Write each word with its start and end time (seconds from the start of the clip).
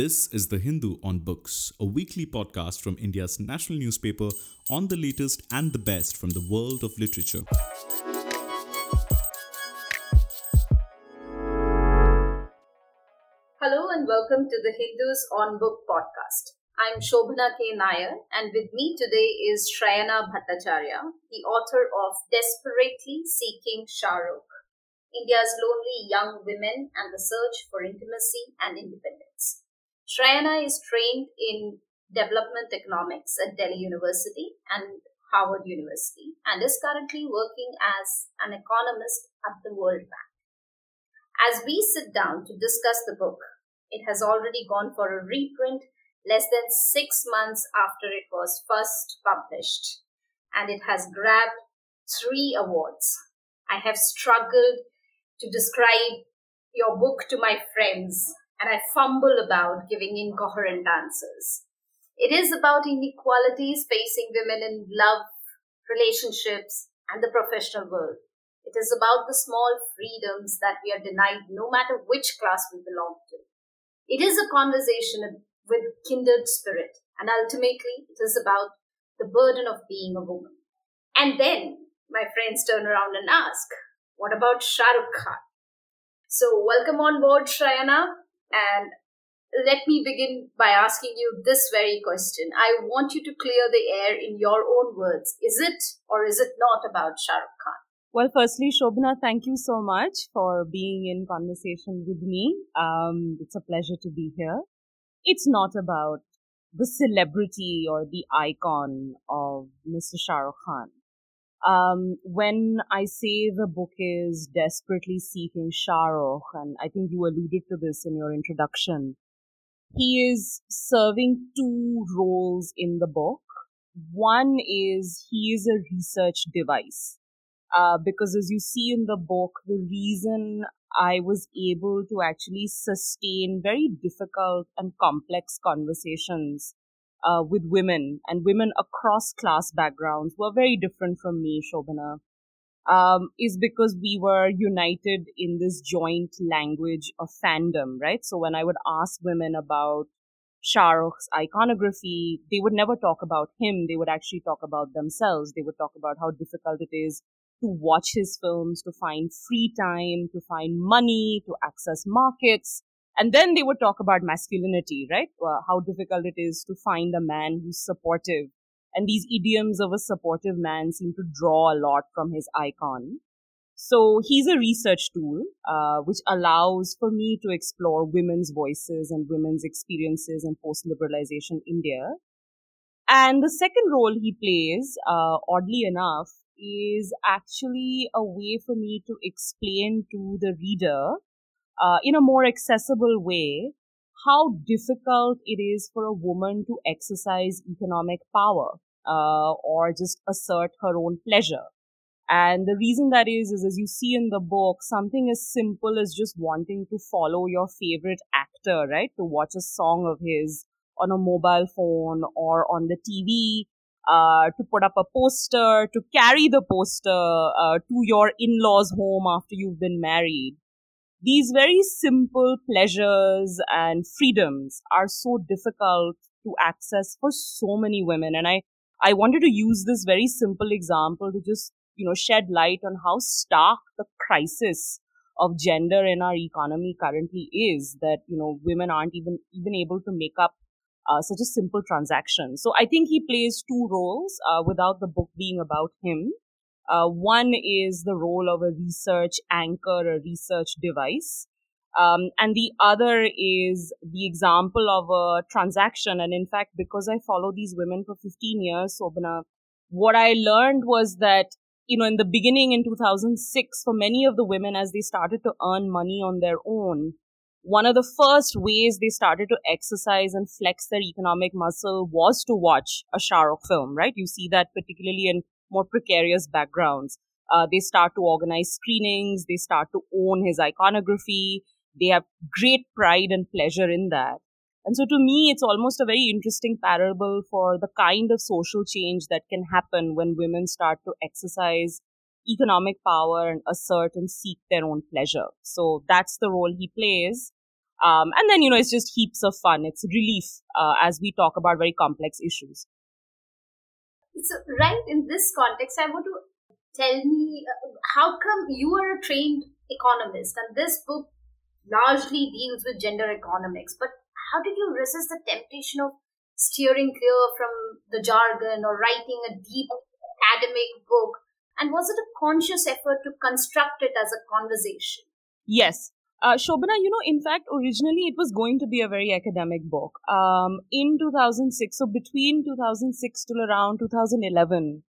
This 0.00 0.32
is 0.32 0.48
The 0.48 0.56
Hindu 0.56 0.96
on 1.04 1.18
Books, 1.18 1.74
a 1.78 1.84
weekly 1.84 2.24
podcast 2.24 2.80
from 2.80 2.96
India's 2.98 3.38
national 3.38 3.78
newspaper 3.78 4.30
on 4.70 4.88
the 4.88 4.96
latest 4.96 5.42
and 5.52 5.74
the 5.74 5.78
best 5.78 6.16
from 6.16 6.30
the 6.30 6.40
world 6.40 6.82
of 6.82 6.98
literature. 6.98 7.44
Hello 13.60 13.92
and 13.92 14.08
welcome 14.08 14.48
to 14.48 14.58
the 14.64 14.72
Hindus 14.72 15.28
on 15.36 15.58
Book 15.58 15.84
podcast. 15.84 16.56
I'm 16.80 17.00
Sobhana 17.00 17.52
K. 17.58 17.76
Nair, 17.76 18.24
and 18.32 18.52
with 18.54 18.72
me 18.72 18.96
today 18.96 19.36
is 19.52 19.68
Shrayana 19.68 20.32
Bhattacharya, 20.32 21.12
the 21.30 21.44
author 21.44 21.84
of 21.92 22.16
Desperately 22.32 23.20
Seeking 23.26 23.84
Shahrukh 23.84 24.48
India's 25.12 25.52
Lonely 25.60 26.08
Young 26.08 26.40
Women 26.46 26.88
and 26.96 27.12
the 27.12 27.20
Search 27.20 27.68
for 27.70 27.84
Intimacy 27.84 28.56
and 28.62 28.78
Independence. 28.78 29.60
Shrayana 30.10 30.66
is 30.66 30.82
trained 30.82 31.28
in 31.38 31.78
development 32.10 32.74
economics 32.74 33.36
at 33.38 33.56
Delhi 33.56 33.78
University 33.78 34.58
and 34.66 34.98
Harvard 35.30 35.62
University 35.64 36.34
and 36.44 36.58
is 36.58 36.82
currently 36.82 37.22
working 37.30 37.70
as 37.78 38.26
an 38.42 38.50
economist 38.50 39.30
at 39.46 39.62
the 39.62 39.72
World 39.72 40.10
Bank. 40.10 40.30
As 41.38 41.62
we 41.64 41.78
sit 41.78 42.12
down 42.12 42.42
to 42.44 42.58
discuss 42.58 43.06
the 43.06 43.14
book, 43.14 43.38
it 43.92 44.02
has 44.08 44.20
already 44.20 44.66
gone 44.66 44.90
for 44.96 45.14
a 45.14 45.24
reprint 45.24 45.84
less 46.26 46.42
than 46.50 46.74
six 46.90 47.22
months 47.30 47.62
after 47.70 48.10
it 48.10 48.26
was 48.32 48.64
first 48.66 49.22
published, 49.22 50.02
and 50.52 50.68
it 50.68 50.82
has 50.90 51.06
grabbed 51.14 51.54
three 52.10 52.58
awards. 52.58 53.16
I 53.70 53.78
have 53.78 53.96
struggled 53.96 54.82
to 55.38 55.50
describe 55.50 56.26
your 56.74 56.98
book 56.98 57.30
to 57.30 57.38
my 57.38 57.62
friends, 57.72 58.34
and 58.60 58.68
I 58.68 58.80
fumble 58.92 59.40
about 59.40 59.88
giving 59.88 60.18
incoherent 60.20 60.86
answers. 60.86 61.64
It 62.20 62.30
is 62.30 62.52
about 62.52 62.86
inequalities 62.86 63.88
facing 63.88 64.28
women 64.36 64.60
in 64.60 64.86
love, 64.92 65.24
relationships, 65.88 66.88
and 67.08 67.24
the 67.24 67.32
professional 67.32 67.88
world. 67.88 68.20
It 68.64 68.76
is 68.78 68.92
about 68.92 69.24
the 69.26 69.34
small 69.34 69.80
freedoms 69.96 70.58
that 70.60 70.84
we 70.84 70.92
are 70.92 71.02
denied 71.02 71.48
no 71.48 71.70
matter 71.70 71.96
which 72.06 72.36
class 72.38 72.62
we 72.72 72.84
belong 72.84 73.16
to. 73.32 73.38
It 74.06 74.20
is 74.20 74.36
a 74.36 74.52
conversation 74.52 75.42
with 75.66 75.96
kindred 76.06 76.44
spirit, 76.46 76.98
and 77.18 77.30
ultimately 77.32 78.04
it 78.08 78.20
is 78.20 78.36
about 78.36 78.76
the 79.18 79.26
burden 79.26 79.66
of 79.66 79.88
being 79.88 80.14
a 80.16 80.20
woman. 80.22 80.60
And 81.16 81.40
then 81.40 81.88
my 82.10 82.24
friends 82.28 82.64
turn 82.64 82.86
around 82.86 83.16
and 83.16 83.28
ask, 83.30 83.68
what 84.16 84.36
about 84.36 84.62
Shah 84.62 84.92
Rukh 84.92 85.14
Khan? 85.16 85.40
So, 86.28 86.62
welcome 86.64 87.00
on 87.00 87.20
board, 87.20 87.46
Shrayana. 87.46 88.19
And 88.52 88.90
let 89.66 89.86
me 89.86 90.02
begin 90.04 90.50
by 90.56 90.68
asking 90.68 91.14
you 91.16 91.42
this 91.44 91.68
very 91.72 92.00
question. 92.04 92.50
I 92.56 92.82
want 92.82 93.14
you 93.14 93.22
to 93.24 93.34
clear 93.40 93.64
the 93.70 93.84
air 93.92 94.14
in 94.14 94.38
your 94.38 94.62
own 94.62 94.96
words. 94.96 95.36
Is 95.42 95.58
it 95.58 95.82
or 96.08 96.24
is 96.24 96.38
it 96.38 96.52
not 96.58 96.88
about 96.88 97.18
Shah 97.18 97.38
Rukh 97.38 97.58
Khan? 97.62 97.80
Well, 98.12 98.28
firstly, 98.34 98.70
Sobhana, 98.70 99.14
thank 99.20 99.46
you 99.46 99.56
so 99.56 99.80
much 99.80 100.28
for 100.32 100.64
being 100.64 101.06
in 101.06 101.26
conversation 101.26 102.04
with 102.06 102.20
me. 102.22 102.56
Um, 102.76 103.38
it's 103.40 103.54
a 103.54 103.60
pleasure 103.60 103.98
to 104.02 104.10
be 104.10 104.32
here. 104.36 104.62
It's 105.24 105.46
not 105.46 105.70
about 105.76 106.20
the 106.72 106.86
celebrity 106.86 107.86
or 107.88 108.04
the 108.04 108.24
icon 108.32 109.14
of 109.28 109.68
Mr. 109.88 110.14
Shah 110.18 110.38
Rukh 110.38 110.56
Khan. 110.64 110.90
Um, 111.66 112.16
when 112.22 112.78
I 112.90 113.04
say 113.04 113.50
the 113.50 113.66
book 113.66 113.90
is 113.98 114.48
desperately 114.54 115.18
seeking 115.18 115.70
Shah 115.72 116.06
Rukh, 116.06 116.42
and 116.54 116.76
I 116.82 116.88
think 116.88 117.10
you 117.10 117.26
alluded 117.26 117.62
to 117.68 117.76
this 117.80 118.04
in 118.06 118.16
your 118.16 118.32
introduction, 118.32 119.16
he 119.96 120.30
is 120.32 120.62
serving 120.70 121.48
two 121.56 122.06
roles 122.16 122.72
in 122.76 122.98
the 122.98 123.06
book. 123.06 123.42
One 124.12 124.56
is 124.60 125.26
he 125.30 125.52
is 125.54 125.66
a 125.66 125.82
research 125.92 126.44
device. 126.54 127.18
Uh, 127.76 127.98
because 128.02 128.34
as 128.36 128.50
you 128.50 128.58
see 128.58 128.92
in 128.92 129.06
the 129.06 129.16
book, 129.16 129.60
the 129.66 129.86
reason 129.90 130.64
I 130.98 131.20
was 131.20 131.46
able 131.56 132.04
to 132.08 132.22
actually 132.22 132.66
sustain 132.66 133.60
very 133.62 133.88
difficult 134.02 134.66
and 134.76 134.92
complex 135.00 135.58
conversations 135.62 136.74
uh, 137.24 137.42
with 137.42 137.62
women 137.64 138.20
and 138.28 138.44
women 138.44 138.72
across 138.78 139.32
class 139.32 139.72
backgrounds 139.72 140.34
who 140.36 140.44
are 140.44 140.52
very 140.54 140.78
different 140.80 141.18
from 141.20 141.42
me, 141.42 141.62
Sobhana, 141.72 142.18
um, 142.88 143.30
is 143.38 143.56
because 143.60 143.96
we 144.00 144.18
were 144.20 144.48
united 144.48 145.26
in 145.36 145.58
this 145.60 145.80
joint 145.80 146.34
language 146.50 147.12
of 147.18 147.28
fandom, 147.44 147.98
right? 148.00 148.24
So 148.24 148.38
when 148.38 148.54
I 148.54 148.64
would 148.64 148.76
ask 148.86 149.20
women 149.22 149.54
about 149.54 150.06
Shah 150.62 150.90
Rukh's 150.92 151.28
iconography, 151.36 152.40
they 152.50 152.58
would 152.60 152.72
never 152.72 152.96
talk 152.96 153.18
about 153.22 153.50
him. 153.60 153.86
They 153.88 153.96
would 153.96 154.08
actually 154.08 154.40
talk 154.40 154.58
about 154.62 154.92
themselves. 154.94 155.52
They 155.54 155.62
would 155.62 155.78
talk 155.78 155.92
about 155.96 156.16
how 156.20 156.30
difficult 156.32 156.80
it 156.80 156.94
is 156.94 157.22
to 157.62 157.68
watch 157.68 158.10
his 158.14 158.38
films, 158.40 158.82
to 158.82 158.92
find 158.92 159.30
free 159.48 159.72
time, 159.78 160.28
to 160.32 160.40
find 160.48 160.78
money, 160.80 161.42
to 161.46 161.54
access 161.64 162.04
markets, 162.06 162.82
and 163.20 163.34
then 163.34 163.52
they 163.52 163.62
would 163.62 163.78
talk 163.78 164.00
about 164.00 164.22
masculinity, 164.22 165.06
right? 165.10 165.28
Uh, 165.46 165.60
how 165.68 165.80
difficult 165.80 166.24
it 166.24 166.40
is 166.40 166.64
to 166.66 166.74
find 166.74 167.14
a 167.14 167.20
man 167.20 167.60
who's 167.62 167.78
supportive. 167.78 168.46
And 168.94 169.06
these 169.06 169.26
idioms 169.30 169.78
of 169.78 169.92
a 169.92 169.98
supportive 169.98 170.56
man 170.56 170.92
seem 170.92 171.12
to 171.16 171.22
draw 171.30 171.70
a 171.70 171.76
lot 171.78 172.04
from 172.14 172.32
his 172.32 172.48
icon. 172.54 173.20
So 173.74 174.22
he's 174.24 174.46
a 174.46 174.56
research 174.56 175.12
tool, 175.12 175.42
uh, 175.68 175.98
which 175.98 176.16
allows 176.26 176.96
for 176.98 177.10
me 177.10 177.38
to 177.42 177.52
explore 177.52 178.06
women's 178.06 178.52
voices 178.54 179.10
and 179.10 179.26
women's 179.28 179.64
experiences 179.64 180.42
in 180.42 180.56
post-liberalization 180.64 181.60
India. 181.68 182.14
And 183.06 183.42
the 183.42 183.50
second 183.50 183.92
role 183.92 184.14
he 184.18 184.32
plays, 184.32 184.96
uh, 185.06 185.38
oddly 185.46 185.82
enough, 185.82 186.30
is 186.58 187.12
actually 187.26 188.08
a 188.14 188.24
way 188.24 188.58
for 188.64 188.74
me 188.74 189.02
to 189.06 189.16
explain 189.22 190.06
to 190.10 190.38
the 190.40 190.56
reader 190.58 191.16
uh, 191.80 191.98
in 192.02 192.14
a 192.14 192.20
more 192.20 192.44
accessible 192.44 193.22
way 193.22 193.72
how 194.26 194.56
difficult 194.66 195.38
it 195.46 195.62
is 195.62 195.90
for 195.92 196.04
a 196.04 196.12
woman 196.12 196.64
to 196.66 196.78
exercise 196.86 197.62
economic 197.70 198.20
power 198.34 198.74
uh, 199.06 199.52
or 199.52 199.92
just 199.92 200.20
assert 200.28 200.70
her 200.80 200.96
own 200.96 201.18
pleasure. 201.26 201.64
And 202.28 202.66
the 202.66 202.76
reason 202.78 203.10
that 203.10 203.26
is, 203.26 203.50
is 203.50 203.64
as 203.64 203.76
you 203.76 203.86
see 203.86 204.14
in 204.14 204.28
the 204.28 204.38
book, 204.38 204.82
something 204.82 205.28
as 205.32 205.50
simple 205.50 205.98
as 205.98 206.14
just 206.16 206.36
wanting 206.38 206.86
to 206.90 206.98
follow 207.10 207.46
your 207.46 207.66
favorite 207.66 208.20
actor, 208.32 208.86
right? 208.88 209.10
To 209.16 209.24
watch 209.24 209.54
a 209.56 209.60
song 209.60 210.06
of 210.06 210.24
his 210.24 210.64
on 210.96 211.10
a 211.10 211.18
mobile 211.18 211.66
phone 211.74 212.22
or 212.36 212.70
on 212.70 212.86
the 212.86 212.96
TV, 212.96 213.64
uh, 214.08 214.50
to 214.56 214.64
put 214.70 214.84
up 214.84 214.92
a 214.96 215.02
poster, 215.16 215.88
to 215.92 216.00
carry 216.14 216.48
the 216.48 216.62
poster 216.62 217.10
uh, 217.10 217.78
to 217.78 218.00
your 218.04 218.32
in-laws 218.38 218.94
home 218.96 219.24
after 219.26 219.50
you've 219.54 219.80
been 219.80 220.00
married 220.00 220.56
these 221.22 221.52
very 221.54 221.80
simple 221.82 222.56
pleasures 222.70 223.60
and 223.72 224.04
freedoms 224.18 224.80
are 224.90 225.08
so 225.08 225.38
difficult 225.48 226.16
to 226.44 226.54
access 226.60 227.16
for 227.20 227.30
so 227.30 227.76
many 227.76 228.02
women. 228.02 228.34
And 228.34 228.48
I, 228.48 228.62
I 229.02 229.12
wanted 229.12 229.40
to 229.40 229.50
use 229.50 229.84
this 229.86 230.04
very 230.04 230.26
simple 230.26 230.68
example 230.70 231.30
to 231.32 231.40
just, 231.46 231.72
you 231.96 232.06
know, 232.06 232.14
shed 232.14 232.46
light 232.48 232.80
on 232.84 232.96
how 233.04 233.16
stark 233.18 233.80
the 233.98 234.04
crisis 234.26 235.00
of 235.38 235.58
gender 235.58 236.04
in 236.04 236.22
our 236.22 236.34
economy 236.34 236.96
currently 237.00 237.48
is 237.52 237.98
that, 238.00 238.18
you 238.26 238.38
know, 238.38 238.58
women 238.62 238.90
aren't 238.90 239.14
even, 239.14 239.38
even 239.52 239.74
able 239.74 240.00
to 240.00 240.12
make 240.12 240.34
up 240.40 240.54
uh, 241.08 241.20
such 241.20 241.40
a 241.40 241.44
simple 241.44 241.82
transaction. 241.86 242.56
So 242.56 242.72
I 242.78 242.86
think 242.86 243.08
he 243.08 243.24
plays 243.28 243.64
two 243.66 243.88
roles, 243.90 244.38
uh, 244.50 244.62
without 244.66 245.00
the 245.00 245.06
book 245.06 245.30
being 245.36 245.60
about 245.60 245.92
him. 246.02 246.32
Uh, 246.90 247.06
one 247.06 247.52
is 247.54 248.02
the 248.04 248.16
role 248.16 248.48
of 248.52 248.62
a 248.62 248.74
research 248.76 249.36
anchor, 249.50 250.16
a 250.16 250.20
research 250.20 250.74
device. 250.82 251.46
Um, 251.98 252.30
and 252.38 252.54
the 252.54 252.72
other 252.80 253.22
is 253.24 253.92
the 254.02 254.26
example 254.26 254.86
of 254.90 255.08
a 255.10 255.46
transaction. 255.50 256.20
And 256.20 256.32
in 256.32 256.46
fact, 256.50 256.70
because 256.76 257.08
I 257.08 257.18
follow 257.24 257.52
these 257.54 257.74
women 257.76 258.04
for 258.04 258.16
15 258.16 258.62
years, 258.62 258.98
Sobhana, 259.00 259.42
what 259.88 260.16
I 260.16 260.34
learned 260.36 260.82
was 260.84 261.16
that, 261.20 261.46
you 261.86 261.96
know, 261.96 262.06
in 262.06 262.16
the 262.16 262.24
beginning 262.24 262.72
in 262.72 262.84
2006, 262.84 263.82
for 263.84 263.94
many 263.94 264.24
of 264.24 264.36
the 264.36 264.44
women, 264.44 264.74
as 264.74 264.92
they 264.92 265.00
started 265.00 265.42
to 265.44 265.52
earn 265.62 265.90
money 265.90 266.20
on 266.24 266.40
their 266.40 266.58
own, 266.66 267.14
one 267.62 267.86
of 267.86 267.94
the 267.94 268.08
first 268.16 268.54
ways 268.56 268.98
they 269.00 269.10
started 269.10 269.48
to 269.50 269.58
exercise 269.70 270.32
and 270.32 270.50
flex 270.50 270.86
their 270.88 271.00
economic 271.00 271.52
muscle 271.54 272.08
was 272.10 272.42
to 272.44 272.54
watch 272.54 273.04
a 273.14 273.20
Shah 273.20 273.42
Rukh 273.42 273.60
film, 273.68 273.94
right? 273.96 274.14
You 274.16 274.26
see 274.26 274.48
that 274.50 274.68
particularly 274.74 275.26
in 275.26 275.42
more 275.70 275.84
precarious 275.84 276.46
backgrounds. 276.46 277.18
Uh, 277.52 277.66
they 277.70 277.80
start 277.80 278.12
to 278.14 278.22
organize 278.22 278.72
screenings. 278.72 279.46
They 279.48 279.56
start 279.56 279.88
to 279.92 280.02
own 280.14 280.46
his 280.46 280.58
iconography. 280.60 281.62
They 281.98 282.06
have 282.06 282.24
great 282.58 282.86
pride 282.96 283.28
and 283.30 283.46
pleasure 283.50 283.90
in 283.90 284.08
that. 284.10 284.38
And 284.84 284.96
so 284.96 285.04
to 285.04 285.18
me, 285.18 285.50
it's 285.52 285.62
almost 285.62 286.00
a 286.00 286.06
very 286.06 286.30
interesting 286.32 286.78
parable 286.82 287.42
for 287.50 287.78
the 287.78 287.88
kind 287.98 288.30
of 288.32 288.40
social 288.40 288.84
change 288.84 289.24
that 289.28 289.42
can 289.50 289.64
happen 289.72 290.14
when 290.14 290.36
women 290.38 290.66
start 290.66 291.00
to 291.04 291.12
exercise 291.22 292.00
economic 292.48 292.96
power 293.06 293.50
and 293.50 293.60
assert 293.68 294.12
and 294.14 294.30
seek 294.30 294.58
their 294.70 294.84
own 294.84 295.02
pleasure. 295.12 295.48
So 295.62 296.02
that's 296.08 296.38
the 296.40 296.50
role 296.50 296.74
he 296.76 296.90
plays. 296.96 297.52
Um, 298.02 298.30
and 298.36 298.48
then, 298.48 298.62
you 298.62 298.70
know, 298.70 298.76
it's 298.76 298.90
just 298.90 299.12
heaps 299.14 299.42
of 299.44 299.54
fun. 299.62 299.84
It's 299.84 300.04
relief 300.08 300.44
uh, 300.74 300.94
as 301.02 301.18
we 301.20 301.32
talk 301.32 301.58
about 301.58 301.76
very 301.76 301.92
complex 301.92 302.38
issues. 302.40 302.86
So, 304.36 304.56
right 304.78 305.02
in 305.08 305.26
this 305.26 305.52
context, 305.56 305.98
I 305.98 306.10
want 306.10 306.24
to 306.24 306.36
tell 306.94 307.16
me 307.24 307.64
uh, 307.66 307.90
how 308.14 308.38
come 308.38 308.66
you 308.68 308.94
are 308.94 309.18
a 309.18 309.20
trained 309.20 309.64
economist 309.90 310.56
and 310.56 310.76
this 310.76 311.02
book 311.06 311.28
largely 311.90 312.50
deals 312.50 312.84
with 312.86 313.00
gender 313.00 313.30
economics, 313.30 313.96
but 313.98 314.10
how 314.52 314.62
did 314.62 314.76
you 314.76 314.94
resist 314.96 315.28
the 315.28 315.40
temptation 315.46 316.00
of 316.00 316.12
steering 316.56 317.12
clear 317.12 317.40
from 317.56 318.02
the 318.10 318.22
jargon 318.22 318.84
or 318.84 318.98
writing 318.98 319.40
a 319.48 319.54
deep 319.54 319.88
academic 320.54 321.06
book? 321.08 321.38
And 321.78 321.90
was 321.90 322.10
it 322.10 322.20
a 322.20 322.30
conscious 322.38 322.86
effort 322.86 323.24
to 323.24 323.32
construct 323.40 324.02
it 324.02 324.12
as 324.20 324.30
a 324.32 324.44
conversation? 324.50 325.24
Yes. 325.66 326.12
Uh, 326.42 326.54
Sobhana, 326.54 326.96
you 327.02 327.10
know, 327.10 327.20
in 327.26 327.42
fact, 327.42 327.66
originally 327.70 328.22
it 328.26 328.34
was 328.36 328.50
going 328.50 328.78
to 328.78 328.86
be 328.86 329.02
a 329.02 329.08
very 329.08 329.30
academic 329.32 329.82
book. 329.82 330.18
Um, 330.26 330.80
in 330.90 331.18
2006, 331.20 331.98
so 331.98 332.06
between 332.06 332.64
2006 332.64 333.44
till 333.44 333.60
around 333.60 333.98
2011, 333.98 335.02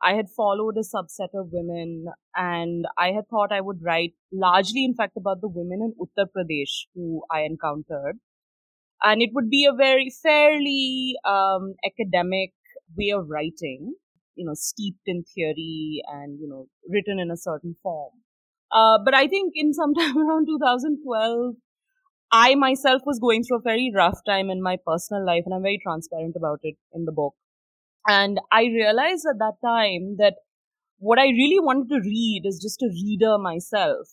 I 0.00 0.14
had 0.14 0.28
followed 0.28 0.76
a 0.76 0.82
subset 0.82 1.34
of 1.34 1.48
women 1.50 2.06
and 2.36 2.86
I 2.96 3.10
had 3.10 3.28
thought 3.28 3.50
I 3.50 3.60
would 3.60 3.82
write 3.82 4.14
largely, 4.32 4.84
in 4.84 4.94
fact, 4.94 5.16
about 5.16 5.40
the 5.40 5.48
women 5.48 5.80
in 5.82 5.94
Uttar 5.98 6.26
Pradesh 6.30 6.86
who 6.94 7.22
I 7.32 7.40
encountered. 7.40 8.20
And 9.02 9.20
it 9.20 9.30
would 9.32 9.50
be 9.50 9.64
a 9.64 9.74
very 9.74 10.10
fairly 10.22 11.16
um, 11.24 11.74
academic 11.84 12.52
way 12.96 13.10
of 13.10 13.28
writing, 13.28 13.94
you 14.36 14.46
know, 14.46 14.54
steeped 14.54 15.02
in 15.06 15.24
theory 15.24 16.02
and, 16.06 16.38
you 16.38 16.48
know, 16.48 16.68
written 16.88 17.18
in 17.18 17.30
a 17.32 17.36
certain 17.36 17.74
form. 17.82 18.12
Uh, 18.72 18.98
but 19.04 19.14
I 19.14 19.26
think 19.28 19.52
in 19.54 19.72
sometime 19.72 20.16
around 20.28 20.46
2012, 20.46 21.54
I 22.32 22.54
myself 22.56 23.02
was 23.06 23.20
going 23.20 23.44
through 23.44 23.58
a 23.58 23.62
very 23.62 23.92
rough 23.94 24.20
time 24.26 24.50
in 24.50 24.62
my 24.62 24.76
personal 24.86 25.24
life, 25.24 25.42
and 25.46 25.54
I'm 25.54 25.62
very 25.62 25.80
transparent 25.82 26.34
about 26.36 26.60
it 26.62 26.76
in 26.92 27.04
the 27.04 27.12
book. 27.12 27.34
And 28.08 28.40
I 28.52 28.64
realized 28.64 29.26
at 29.28 29.38
that 29.38 29.56
time 29.64 30.16
that 30.18 30.34
what 30.98 31.18
I 31.18 31.26
really 31.26 31.60
wanted 31.60 31.88
to 31.90 32.00
read 32.00 32.44
as 32.46 32.60
just 32.62 32.82
a 32.82 32.88
reader 32.88 33.38
myself 33.38 34.08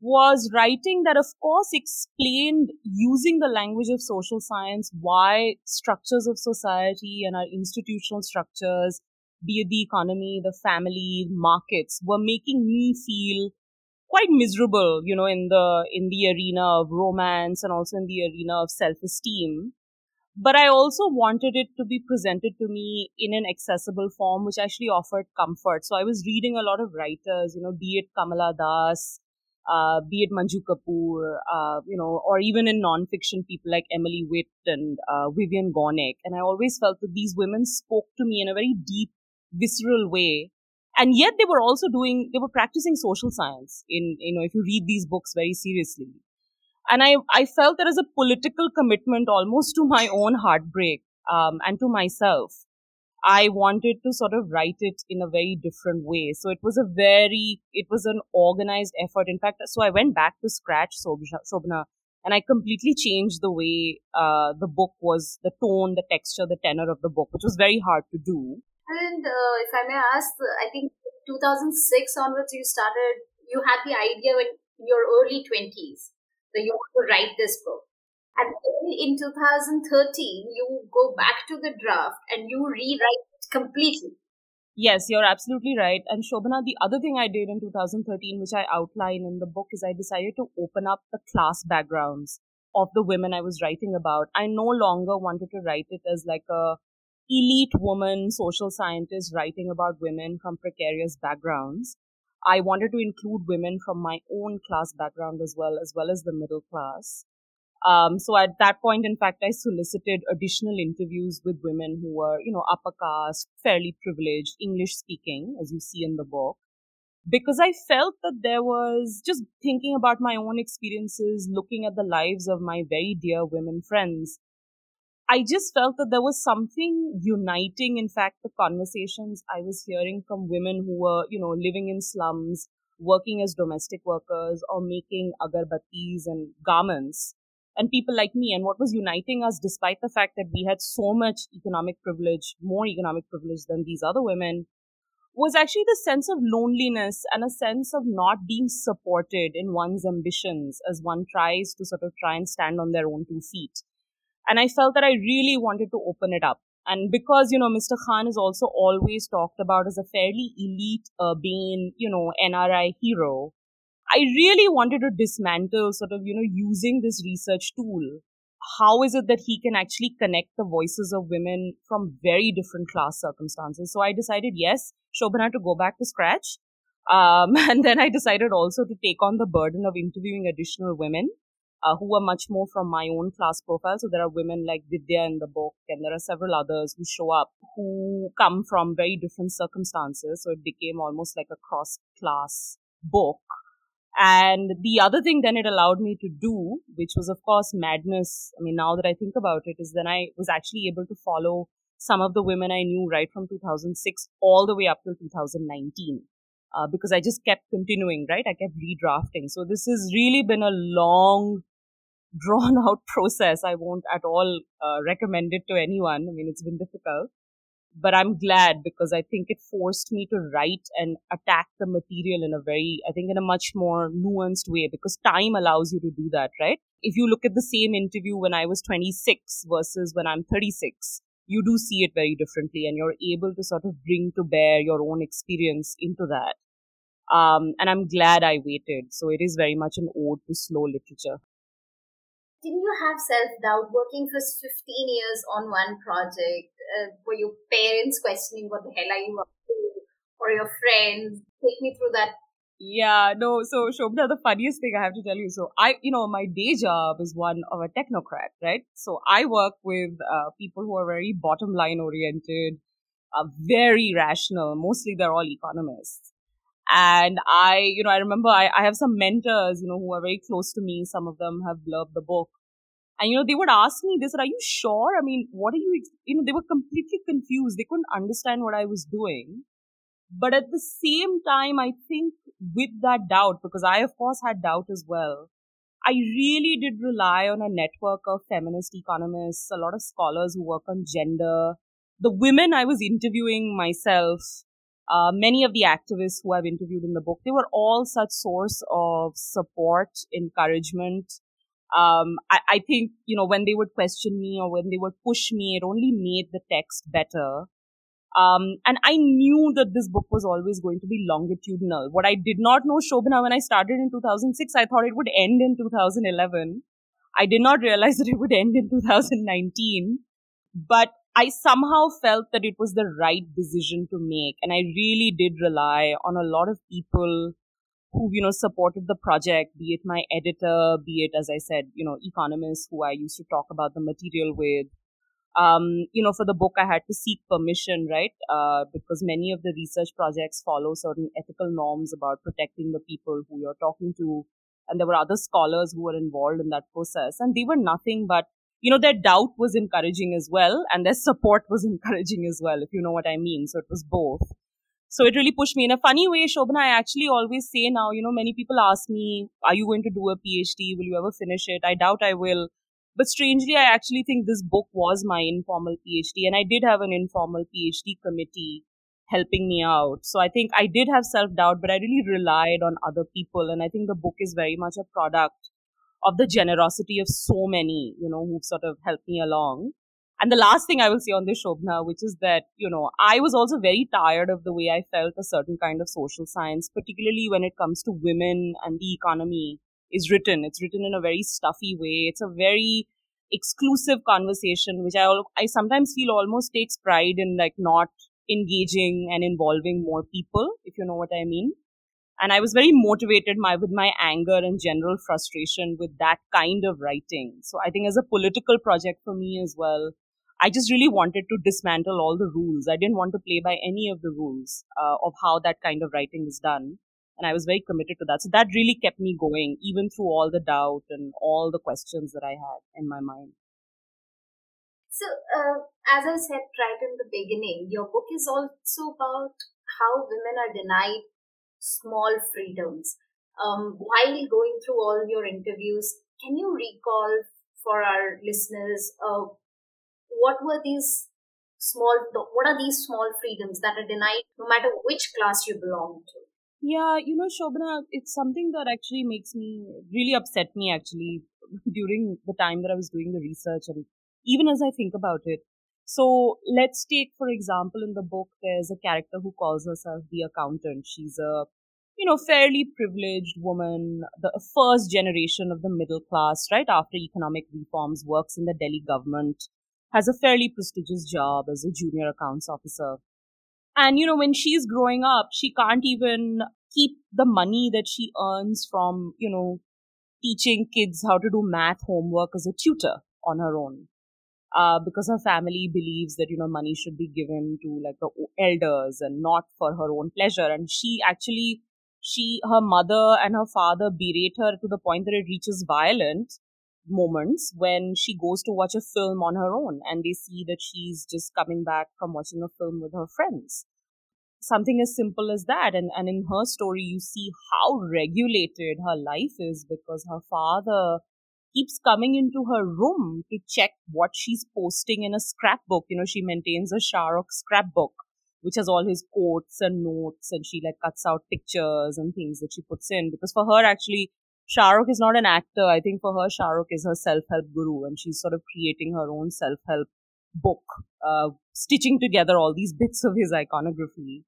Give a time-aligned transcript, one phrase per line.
[0.00, 6.38] was writing that, of course, explained using the language of social science why structures of
[6.38, 9.00] society and our institutional structures,
[9.44, 13.50] be it the economy, the family, markets, were making me feel
[14.12, 18.20] quite miserable, you know, in the in the arena of romance and also in the
[18.28, 19.72] arena of self-esteem.
[20.36, 24.58] But I also wanted it to be presented to me in an accessible form, which
[24.58, 25.84] actually offered comfort.
[25.84, 29.20] So I was reading a lot of writers, you know, be it Kamala Das,
[29.70, 34.24] uh, be it Manju Kapur, uh, you know, or even in nonfiction, people like Emily
[34.28, 36.16] Witt and uh, Vivian Gornick.
[36.24, 39.10] And I always felt that these women spoke to me in a very deep,
[39.52, 40.50] visceral way
[41.02, 44.54] and yet they were also doing they were practicing social science in you know if
[44.54, 46.12] you read these books very seriously.
[46.92, 51.02] And i i felt there is a political commitment almost to my own heartbreak
[51.38, 52.60] um, and to myself.
[53.30, 56.22] I wanted to sort of write it in a very different way.
[56.38, 59.28] So it was a very it was an organized effort.
[59.34, 61.84] In fact so i went back to scratch sobhana
[62.24, 66.60] and i completely changed the way uh, the book was the tone the texture the
[66.66, 68.38] tenor of the book which was very hard to do
[68.96, 70.92] uh, if I may ask, I think
[71.26, 71.72] 2006
[72.18, 74.52] onwards, you started, you had the idea when
[74.82, 76.10] in your early 20s
[76.54, 77.86] that you want to write this book.
[78.36, 84.16] And then in 2013, you go back to the draft and you rewrite it completely.
[84.74, 86.00] Yes, you're absolutely right.
[86.08, 89.68] And Sobhana, the other thing I did in 2013, which I outline in the book,
[89.70, 92.40] is I decided to open up the class backgrounds
[92.74, 94.28] of the women I was writing about.
[94.34, 96.76] I no longer wanted to write it as like a
[97.28, 101.96] elite woman social scientist writing about women from precarious backgrounds.
[102.44, 106.22] I wanted to include women from my own class background as well, as well as
[106.22, 107.24] the middle class.
[107.86, 112.40] Um, so at that point, in fact, I solicited additional interviews with women who were,
[112.40, 116.58] you know, upper caste, fairly privileged, English speaking, as you see in the book,
[117.28, 122.04] because I felt that there was just thinking about my own experiences, looking at the
[122.04, 124.38] lives of my very dear women friends
[125.28, 127.96] I just felt that there was something uniting.
[127.96, 132.00] In fact, the conversations I was hearing from women who were, you know, living in
[132.02, 137.34] slums, working as domestic workers or making agarbattis and garments
[137.76, 138.52] and people like me.
[138.52, 142.54] And what was uniting us, despite the fact that we had so much economic privilege,
[142.60, 144.66] more economic privilege than these other women,
[145.34, 150.04] was actually the sense of loneliness and a sense of not being supported in one's
[150.04, 153.82] ambitions as one tries to sort of try and stand on their own two feet.
[154.48, 156.60] And I felt that I really wanted to open it up.
[156.86, 157.96] And because, you know, Mr.
[158.06, 163.52] Khan is also always talked about as a fairly elite, urbane, you know, NRI hero,
[164.10, 168.20] I really wanted to dismantle sort of, you know, using this research tool.
[168.78, 172.88] How is it that he can actually connect the voices of women from very different
[172.90, 173.92] class circumstances?
[173.92, 176.58] So I decided, yes, Sobhana to go back to scratch.
[177.10, 181.30] Um, and then I decided also to take on the burden of interviewing additional women
[181.84, 183.96] uh, who are much more from my own class profile.
[183.98, 187.04] So there are women like Vidya in the book, and there are several others who
[187.04, 190.42] show up who come from very different circumstances.
[190.42, 193.40] So it became almost like a cross class book.
[194.18, 198.52] And the other thing then it allowed me to do, which was of course madness.
[198.58, 201.14] I mean, now that I think about it, is then I was actually able to
[201.24, 205.14] follow some of the women I knew right from 2006 all the way up till
[205.14, 206.22] 2019.
[206.74, 208.44] Uh, because I just kept continuing, right?
[208.46, 209.48] I kept redrafting.
[209.48, 211.62] So this has really been a long
[212.38, 213.62] drawn out process.
[213.64, 216.26] I won't at all uh, recommend it to anyone.
[216.28, 217.30] I mean, it's been difficult.
[218.04, 222.42] but I'm glad because I think it forced me to write and attack the material
[222.42, 226.00] in a very, I think in a much more nuanced way because time allows you
[226.00, 226.78] to do that, right?
[227.02, 231.22] If you look at the same interview when I was 26 versus when I'm 36,
[231.46, 234.80] you do see it very differently and you're able to sort of bring to bear
[234.80, 236.54] your own experience into that.
[237.34, 239.12] Um, and I'm glad I waited.
[239.12, 241.40] So it is very much an ode to slow literature.
[242.62, 244.62] Didn't you have self doubt working for 15
[245.10, 246.70] years on one project?
[246.94, 249.74] Uh, were your parents questioning what the hell are you up to?
[250.38, 251.42] Or your friends?
[251.62, 252.38] Take me through that
[252.84, 253.62] yeah, no.
[253.62, 255.48] So, Shobna, the funniest thing I have to tell you.
[255.50, 258.82] So, I, you know, my day job is one of a technocrat, right?
[258.94, 262.78] So, I work with uh, people who are very bottom line oriented,
[263.38, 264.74] uh, very rational.
[264.74, 266.31] Mostly, they're all economists.
[266.90, 270.20] And I, you know, I remember I, I have some mentors, you know, who are
[270.20, 271.04] very close to me.
[271.04, 272.50] Some of them have loved the book.
[273.20, 275.10] And, you know, they would ask me, they said, are you sure?
[275.16, 277.78] I mean, what are you, you know, they were completely confused.
[277.78, 279.62] They couldn't understand what I was doing.
[280.30, 282.34] But at the same time, I think
[282.74, 285.50] with that doubt, because I, of course, had doubt as well,
[286.04, 290.64] I really did rely on a network of feminist economists, a lot of scholars who
[290.64, 291.74] work on gender,
[292.18, 294.40] the women I was interviewing myself,
[295.08, 298.30] uh, many of the activists who I've interviewed in the book, they were all such
[298.30, 301.32] source of support, encouragement.
[301.96, 305.14] Um, I, I think, you know, when they would question me or when they would
[305.26, 307.64] push me, it only made the text better.
[308.34, 312.08] Um, and I knew that this book was always going to be longitudinal.
[312.12, 315.28] What I did not know, Sobhana, when I started in 2006, I thought it would
[315.36, 316.82] end in 2011.
[317.36, 320.20] I did not realize that it would end in 2019.
[320.74, 324.56] But I somehow felt that it was the right decision to make.
[324.62, 327.52] And I really did rely on a lot of people
[328.12, 331.86] who, you know, supported the project, be it my editor, be it, as I said,
[331.94, 334.88] you know, economists who I used to talk about the material with,
[335.56, 338.32] um, you know, for the book, I had to seek permission, right?
[338.50, 343.42] Uh, because many of the research projects follow certain ethical norms about protecting the people
[343.48, 344.44] who you're talking to.
[344.88, 347.36] And there were other scholars who were involved in that process.
[347.40, 348.46] And they were nothing but,
[348.82, 350.84] you know, their doubt was encouraging as well.
[350.92, 353.66] And their support was encouraging as well, if you know what I mean.
[353.66, 354.42] So it was both.
[355.08, 356.80] So it really pushed me in a funny way, Sobhana.
[356.80, 360.10] I actually always say now, you know, many people ask me, are you going to
[360.10, 360.96] do a PhD?
[360.96, 361.82] Will you ever finish it?
[361.84, 362.68] I doubt I will
[363.14, 367.02] but strangely, I actually think this book was my informal PhD, and I did have
[367.02, 368.84] an informal PhD committee
[369.28, 370.20] helping me out.
[370.22, 373.68] So I think I did have self doubt, but I really relied on other people.
[373.70, 375.70] And I think the book is very much a product
[376.24, 379.92] of the generosity of so many, you know, who've sort of helped me along.
[380.40, 383.10] And the last thing I will say on this, Shobna, which is that, you know,
[383.20, 386.46] I was also very tired of the way I felt a certain kind of social
[386.46, 389.78] science, particularly when it comes to women and the economy
[390.10, 390.64] is written.
[390.64, 392.26] It's written in a very stuffy way.
[392.28, 393.06] It's a very
[393.52, 398.08] exclusive conversation, which I I sometimes feel almost takes pride in like not
[398.50, 401.72] engaging and involving more people, if you know what I mean.
[402.42, 406.84] And I was very motivated my with my anger and general frustration with that kind
[406.84, 407.60] of writing.
[407.62, 410.10] So I think as a political project for me as well,
[410.60, 412.88] I just really wanted to dismantle all the rules.
[412.90, 416.02] I didn't want to play by any of the rules uh, of how that kind
[416.02, 416.98] of writing is done
[417.38, 418.42] and I was very committed to that.
[418.42, 422.32] So that really kept me going, even through all the doubt and all the questions
[422.32, 423.58] that I had in my mind.
[425.10, 429.58] So, uh, as I said right in the beginning, your book is also about
[429.98, 431.28] how women are denied
[431.82, 433.16] small freedoms.
[433.62, 437.42] Um, while going through all your interviews, can you recall
[437.82, 439.44] for our listeners uh,
[440.28, 441.28] what were these
[441.78, 446.22] small what are these small freedoms that are denied no matter which class you belong
[446.28, 446.38] to
[446.82, 451.42] yeah, you know, Sobhana, it's something that actually makes me really upset me actually
[451.90, 454.04] during the time that I was doing the research and
[454.44, 455.60] even as I think about it.
[456.14, 460.42] So let's take, for example, in the book, there's a character who calls herself the
[460.42, 461.06] accountant.
[461.06, 461.64] She's a,
[462.18, 467.64] you know, fairly privileged woman, the first generation of the middle class, right after economic
[467.72, 469.64] reforms, works in the Delhi government,
[470.12, 473.16] has a fairly prestigious job as a junior accounts officer.
[473.96, 476.60] And, you know, when she's growing up, she can't even
[476.94, 479.80] keep the money that she earns from, you know,
[480.42, 484.08] teaching kids how to do math homework as a tutor on her own.
[484.74, 488.30] Uh, because her family believes that, you know, money should be given to like the
[488.58, 490.70] elders and not for her own pleasure.
[490.70, 491.82] And she actually,
[492.20, 496.54] she, her mother and her father berate her to the point that it reaches violent
[497.08, 500.78] moments when she goes to watch a film on her own and they see that
[500.80, 503.84] she's just coming back from watching a film with her friends.
[504.60, 505.90] Something as simple as that.
[505.94, 511.18] And, and in her story, you see how regulated her life is because her father
[511.74, 516.04] keeps coming into her room to check what she's posting in a scrapbook.
[516.08, 518.12] You know, she maintains a Shah Rukh scrapbook,
[518.60, 522.60] which has all his quotes and notes, and she like cuts out pictures and things
[522.60, 523.30] that she puts in.
[523.30, 524.30] Because for her, actually,
[524.66, 525.84] Shah Rukh is not an actor.
[525.84, 529.14] I think for her, Shah Rukh is her self-help guru, and she's sort of creating
[529.14, 530.08] her own self-help
[530.54, 530.82] book,
[531.26, 534.44] uh, stitching together all these bits of his iconography.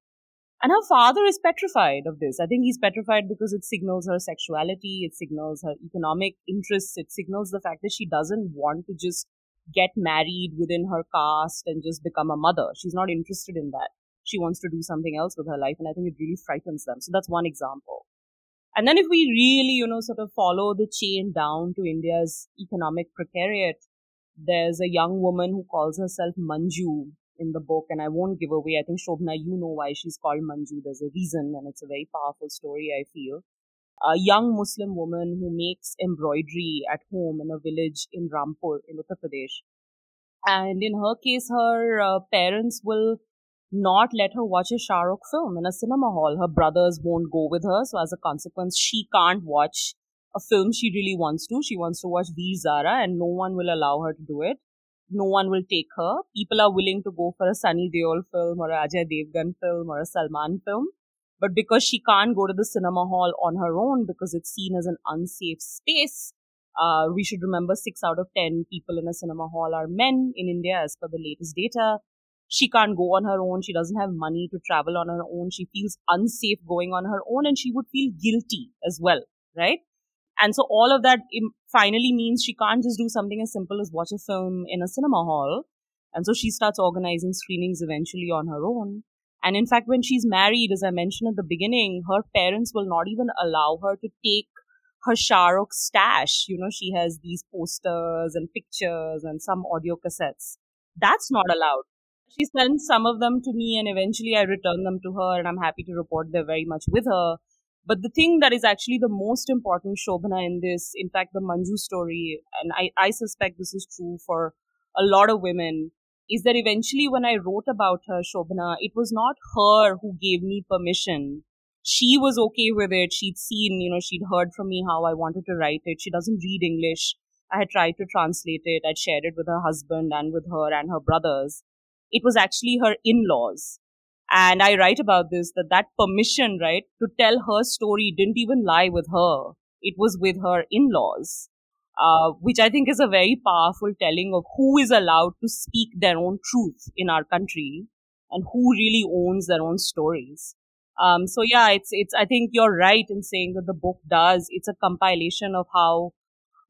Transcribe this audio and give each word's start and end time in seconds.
And 0.64 0.72
her 0.72 0.88
father 0.88 1.26
is 1.26 1.38
petrified 1.44 2.04
of 2.06 2.20
this. 2.20 2.40
I 2.40 2.46
think 2.46 2.62
he's 2.62 2.78
petrified 2.78 3.28
because 3.28 3.52
it 3.52 3.66
signals 3.66 4.08
her 4.08 4.18
sexuality, 4.18 5.02
it 5.04 5.14
signals 5.14 5.60
her 5.62 5.74
economic 5.84 6.36
interests, 6.48 6.94
it 6.96 7.12
signals 7.12 7.50
the 7.50 7.60
fact 7.60 7.80
that 7.82 7.92
she 7.92 8.06
doesn't 8.06 8.52
want 8.54 8.86
to 8.86 8.94
just 8.98 9.26
get 9.74 9.90
married 9.94 10.52
within 10.58 10.88
her 10.90 11.04
caste 11.14 11.64
and 11.66 11.82
just 11.84 12.02
become 12.02 12.30
a 12.30 12.36
mother. 12.38 12.68
She's 12.78 12.94
not 12.94 13.10
interested 13.10 13.56
in 13.56 13.72
that. 13.72 13.90
She 14.22 14.38
wants 14.38 14.58
to 14.60 14.70
do 14.70 14.80
something 14.80 15.14
else 15.20 15.34
with 15.36 15.48
her 15.48 15.58
life, 15.58 15.76
and 15.78 15.86
I 15.86 15.92
think 15.92 16.08
it 16.08 16.16
really 16.18 16.38
frightens 16.46 16.86
them. 16.86 17.02
So 17.02 17.10
that's 17.12 17.28
one 17.28 17.44
example. 17.44 18.06
And 18.74 18.88
then 18.88 18.96
if 18.96 19.04
we 19.10 19.28
really, 19.28 19.74
you 19.74 19.86
know, 19.86 20.00
sort 20.00 20.18
of 20.18 20.32
follow 20.34 20.72
the 20.72 20.90
chain 20.90 21.34
down 21.34 21.74
to 21.76 21.84
India's 21.84 22.48
economic 22.58 23.08
precariat, 23.12 23.84
there's 24.34 24.80
a 24.80 24.88
young 24.88 25.20
woman 25.20 25.50
who 25.50 25.66
calls 25.70 25.98
herself 25.98 26.34
Manju, 26.38 27.10
in 27.38 27.52
the 27.52 27.60
book, 27.60 27.86
and 27.90 28.00
I 28.00 28.08
won't 28.08 28.40
give 28.40 28.50
away. 28.50 28.78
I 28.80 28.84
think 28.84 29.00
Shobna, 29.00 29.34
you 29.36 29.56
know 29.56 29.74
why 29.80 29.92
she's 29.94 30.18
called 30.20 30.42
Manju. 30.42 30.82
There's 30.84 31.02
a 31.02 31.10
reason, 31.14 31.54
and 31.56 31.68
it's 31.68 31.82
a 31.82 31.86
very 31.86 32.08
powerful 32.14 32.48
story, 32.48 32.90
I 32.98 33.04
feel. 33.12 33.42
A 34.02 34.16
young 34.16 34.56
Muslim 34.56 34.96
woman 34.96 35.38
who 35.40 35.50
makes 35.56 35.94
embroidery 36.02 36.82
at 36.92 37.00
home 37.12 37.40
in 37.40 37.50
a 37.50 37.58
village 37.58 38.08
in 38.12 38.28
Rampur, 38.28 38.78
in 38.88 38.96
Uttar 38.96 39.16
Pradesh. 39.22 39.62
And 40.46 40.82
in 40.82 40.94
her 40.94 41.14
case, 41.22 41.48
her 41.50 42.00
uh, 42.00 42.20
parents 42.32 42.82
will 42.84 43.16
not 43.72 44.10
let 44.12 44.30
her 44.34 44.44
watch 44.44 44.70
a 44.72 44.78
Shah 44.78 45.02
Rukh 45.02 45.26
film 45.30 45.56
in 45.56 45.66
a 45.66 45.72
cinema 45.72 46.10
hall. 46.10 46.36
Her 46.40 46.48
brothers 46.48 47.00
won't 47.02 47.32
go 47.32 47.48
with 47.50 47.64
her, 47.64 47.84
so 47.84 48.00
as 48.02 48.12
a 48.12 48.16
consequence, 48.16 48.78
she 48.78 49.08
can't 49.14 49.42
watch 49.44 49.94
a 50.36 50.40
film 50.40 50.72
she 50.72 50.90
really 50.92 51.16
wants 51.16 51.46
to. 51.46 51.60
She 51.62 51.76
wants 51.76 52.00
to 52.02 52.08
watch 52.08 52.28
Veer 52.34 52.56
Zaara, 52.66 53.04
and 53.04 53.18
no 53.18 53.26
one 53.26 53.54
will 53.56 53.72
allow 53.72 54.02
her 54.02 54.12
to 54.12 54.22
do 54.22 54.42
it 54.42 54.58
no 55.10 55.24
one 55.24 55.50
will 55.50 55.62
take 55.70 55.88
her. 55.96 56.18
People 56.36 56.60
are 56.60 56.72
willing 56.72 57.02
to 57.04 57.10
go 57.10 57.34
for 57.36 57.48
a 57.48 57.54
Sunny 57.54 57.90
Deol 57.94 58.22
film 58.32 58.60
or 58.60 58.70
a 58.70 58.86
Ajay 58.86 59.04
Devgan 59.10 59.54
film 59.60 59.90
or 59.90 60.00
a 60.00 60.06
Salman 60.06 60.60
film. 60.64 60.88
But 61.40 61.54
because 61.54 61.84
she 61.84 62.00
can't 62.00 62.34
go 62.34 62.46
to 62.46 62.54
the 62.56 62.64
cinema 62.64 63.04
hall 63.06 63.34
on 63.42 63.56
her 63.56 63.76
own 63.76 64.06
because 64.06 64.34
it's 64.34 64.54
seen 64.54 64.76
as 64.76 64.86
an 64.86 64.96
unsafe 65.06 65.60
space, 65.60 66.32
uh, 66.80 67.06
we 67.14 67.22
should 67.24 67.42
remember 67.42 67.74
six 67.74 68.02
out 68.02 68.18
of 68.18 68.28
ten 68.36 68.64
people 68.70 68.98
in 68.98 69.06
a 69.08 69.14
cinema 69.14 69.48
hall 69.48 69.74
are 69.74 69.86
men 69.88 70.32
in 70.36 70.48
India 70.48 70.80
as 70.82 70.96
per 71.00 71.08
the 71.08 71.18
latest 71.22 71.54
data. 71.56 71.98
She 72.48 72.68
can't 72.68 72.96
go 72.96 73.14
on 73.14 73.24
her 73.24 73.40
own. 73.40 73.62
She 73.62 73.72
doesn't 73.72 73.98
have 74.00 74.10
money 74.12 74.48
to 74.52 74.58
travel 74.66 74.96
on 74.96 75.08
her 75.08 75.22
own. 75.22 75.50
She 75.50 75.68
feels 75.72 75.98
unsafe 76.08 76.58
going 76.66 76.92
on 76.92 77.04
her 77.04 77.20
own 77.28 77.46
and 77.46 77.58
she 77.58 77.72
would 77.72 77.86
feel 77.90 78.12
guilty 78.22 78.70
as 78.86 78.98
well, 79.02 79.22
right? 79.56 79.80
And 80.40 80.54
so 80.54 80.66
all 80.68 80.94
of 80.94 81.02
that 81.02 81.20
finally 81.70 82.12
means 82.12 82.42
she 82.44 82.54
can't 82.54 82.82
just 82.82 82.98
do 82.98 83.08
something 83.08 83.40
as 83.42 83.52
simple 83.52 83.80
as 83.80 83.90
watch 83.92 84.10
a 84.12 84.18
film 84.18 84.64
in 84.68 84.82
a 84.82 84.88
cinema 84.88 85.24
hall. 85.24 85.64
And 86.12 86.24
so 86.24 86.32
she 86.32 86.50
starts 86.50 86.78
organizing 86.78 87.32
screenings 87.32 87.80
eventually 87.80 88.30
on 88.32 88.48
her 88.48 88.64
own. 88.64 89.04
And 89.42 89.56
in 89.56 89.66
fact, 89.66 89.86
when 89.86 90.02
she's 90.02 90.24
married, 90.26 90.70
as 90.72 90.82
I 90.84 90.90
mentioned 90.90 91.28
at 91.28 91.36
the 91.36 91.46
beginning, 91.46 92.02
her 92.08 92.22
parents 92.34 92.72
will 92.74 92.88
not 92.88 93.08
even 93.08 93.28
allow 93.42 93.78
her 93.82 93.96
to 93.96 94.08
take 94.24 94.48
her 95.04 95.14
Shah 95.14 95.48
Rukh 95.48 95.72
stash. 95.72 96.46
You 96.48 96.58
know, 96.58 96.70
she 96.72 96.92
has 96.92 97.18
these 97.22 97.44
posters 97.52 98.34
and 98.34 98.48
pictures 98.52 99.22
and 99.22 99.42
some 99.42 99.64
audio 99.72 99.96
cassettes. 99.96 100.56
That's 100.96 101.30
not 101.30 101.46
allowed. 101.50 101.84
She 102.38 102.46
sends 102.46 102.86
some 102.86 103.06
of 103.06 103.20
them 103.20 103.40
to 103.42 103.52
me 103.52 103.76
and 103.78 103.86
eventually 103.86 104.34
I 104.36 104.42
return 104.42 104.82
them 104.82 104.98
to 105.02 105.12
her 105.12 105.38
and 105.38 105.46
I'm 105.46 105.58
happy 105.58 105.84
to 105.84 105.92
report 105.92 106.28
they're 106.32 106.44
very 106.44 106.64
much 106.64 106.84
with 106.88 107.04
her. 107.06 107.36
But 107.86 108.00
the 108.00 108.08
thing 108.08 108.38
that 108.40 108.54
is 108.54 108.64
actually 108.64 108.98
the 108.98 109.10
most 109.10 109.50
important, 109.50 109.98
Sobhana, 109.98 110.44
in 110.44 110.60
this, 110.62 110.92
in 110.94 111.10
fact, 111.10 111.34
the 111.34 111.40
Manju 111.40 111.76
story, 111.76 112.40
and 112.62 112.72
I, 112.74 112.90
I 112.96 113.10
suspect 113.10 113.58
this 113.58 113.74
is 113.74 113.86
true 113.94 114.16
for 114.24 114.54
a 114.96 115.02
lot 115.02 115.28
of 115.28 115.42
women, 115.42 115.90
is 116.30 116.44
that 116.44 116.56
eventually 116.56 117.08
when 117.10 117.26
I 117.26 117.36
wrote 117.36 117.66
about 117.68 118.00
her, 118.08 118.22
Sobhana, 118.22 118.76
it 118.80 118.92
was 118.94 119.12
not 119.12 119.36
her 119.54 119.98
who 120.00 120.16
gave 120.20 120.42
me 120.42 120.64
permission. 120.68 121.44
She 121.82 122.16
was 122.16 122.38
okay 122.38 122.70
with 122.72 122.90
it. 122.90 123.12
She'd 123.12 123.36
seen, 123.36 123.82
you 123.82 123.90
know, 123.90 124.00
she'd 124.00 124.22
heard 124.32 124.54
from 124.56 124.68
me 124.68 124.82
how 124.88 125.04
I 125.04 125.12
wanted 125.12 125.44
to 125.46 125.54
write 125.54 125.82
it. 125.84 126.00
She 126.00 126.10
doesn't 126.10 126.40
read 126.42 126.62
English. 126.62 127.16
I 127.52 127.58
had 127.58 127.68
tried 127.68 127.96
to 127.98 128.06
translate 128.10 128.62
it. 128.64 128.82
I'd 128.88 128.96
shared 128.96 129.24
it 129.24 129.34
with 129.36 129.46
her 129.46 129.60
husband 129.60 130.10
and 130.14 130.32
with 130.32 130.46
her 130.50 130.72
and 130.72 130.88
her 130.88 131.00
brothers. 131.00 131.62
It 132.10 132.22
was 132.24 132.36
actually 132.36 132.78
her 132.82 132.96
in-laws 133.04 133.78
and 134.34 134.60
I 134.62 134.76
write 134.76 134.98
about 134.98 135.26
this 135.30 135.52
that 135.54 135.70
that 135.70 135.86
permission, 135.98 136.58
right, 136.60 136.82
to 137.00 137.06
tell 137.18 137.36
her 137.46 137.62
story 137.62 138.12
didn't 138.16 138.36
even 138.36 138.64
lie 138.64 138.88
with 138.88 139.06
her. 139.12 139.52
It 139.80 139.94
was 139.96 140.18
with 140.20 140.42
her 140.42 140.64
in-laws, 140.70 141.48
uh, 142.00 142.32
which 142.40 142.58
I 142.58 142.68
think 142.68 142.88
is 142.88 142.98
a 142.98 143.06
very 143.06 143.40
powerful 143.46 143.92
telling 144.00 144.32
of 144.34 144.44
who 144.56 144.78
is 144.78 144.90
allowed 144.90 145.34
to 145.40 145.48
speak 145.48 145.90
their 145.96 146.18
own 146.18 146.38
truth 146.50 146.90
in 146.96 147.08
our 147.08 147.22
country 147.22 147.86
and 148.30 148.44
who 148.52 148.72
really 148.72 149.04
owns 149.08 149.46
their 149.46 149.62
own 149.62 149.78
stories. 149.78 150.56
Um, 151.00 151.28
so 151.28 151.42
yeah, 151.42 151.70
it's, 151.70 151.90
it's, 151.92 152.14
I 152.14 152.24
think 152.24 152.50
you're 152.52 152.76
right 152.76 153.04
in 153.08 153.22
saying 153.22 153.54
that 153.54 153.66
the 153.66 153.74
book 153.74 153.98
does, 154.08 154.46
it's 154.50 154.68
a 154.68 154.74
compilation 154.82 155.54
of 155.54 155.66
how 155.72 156.12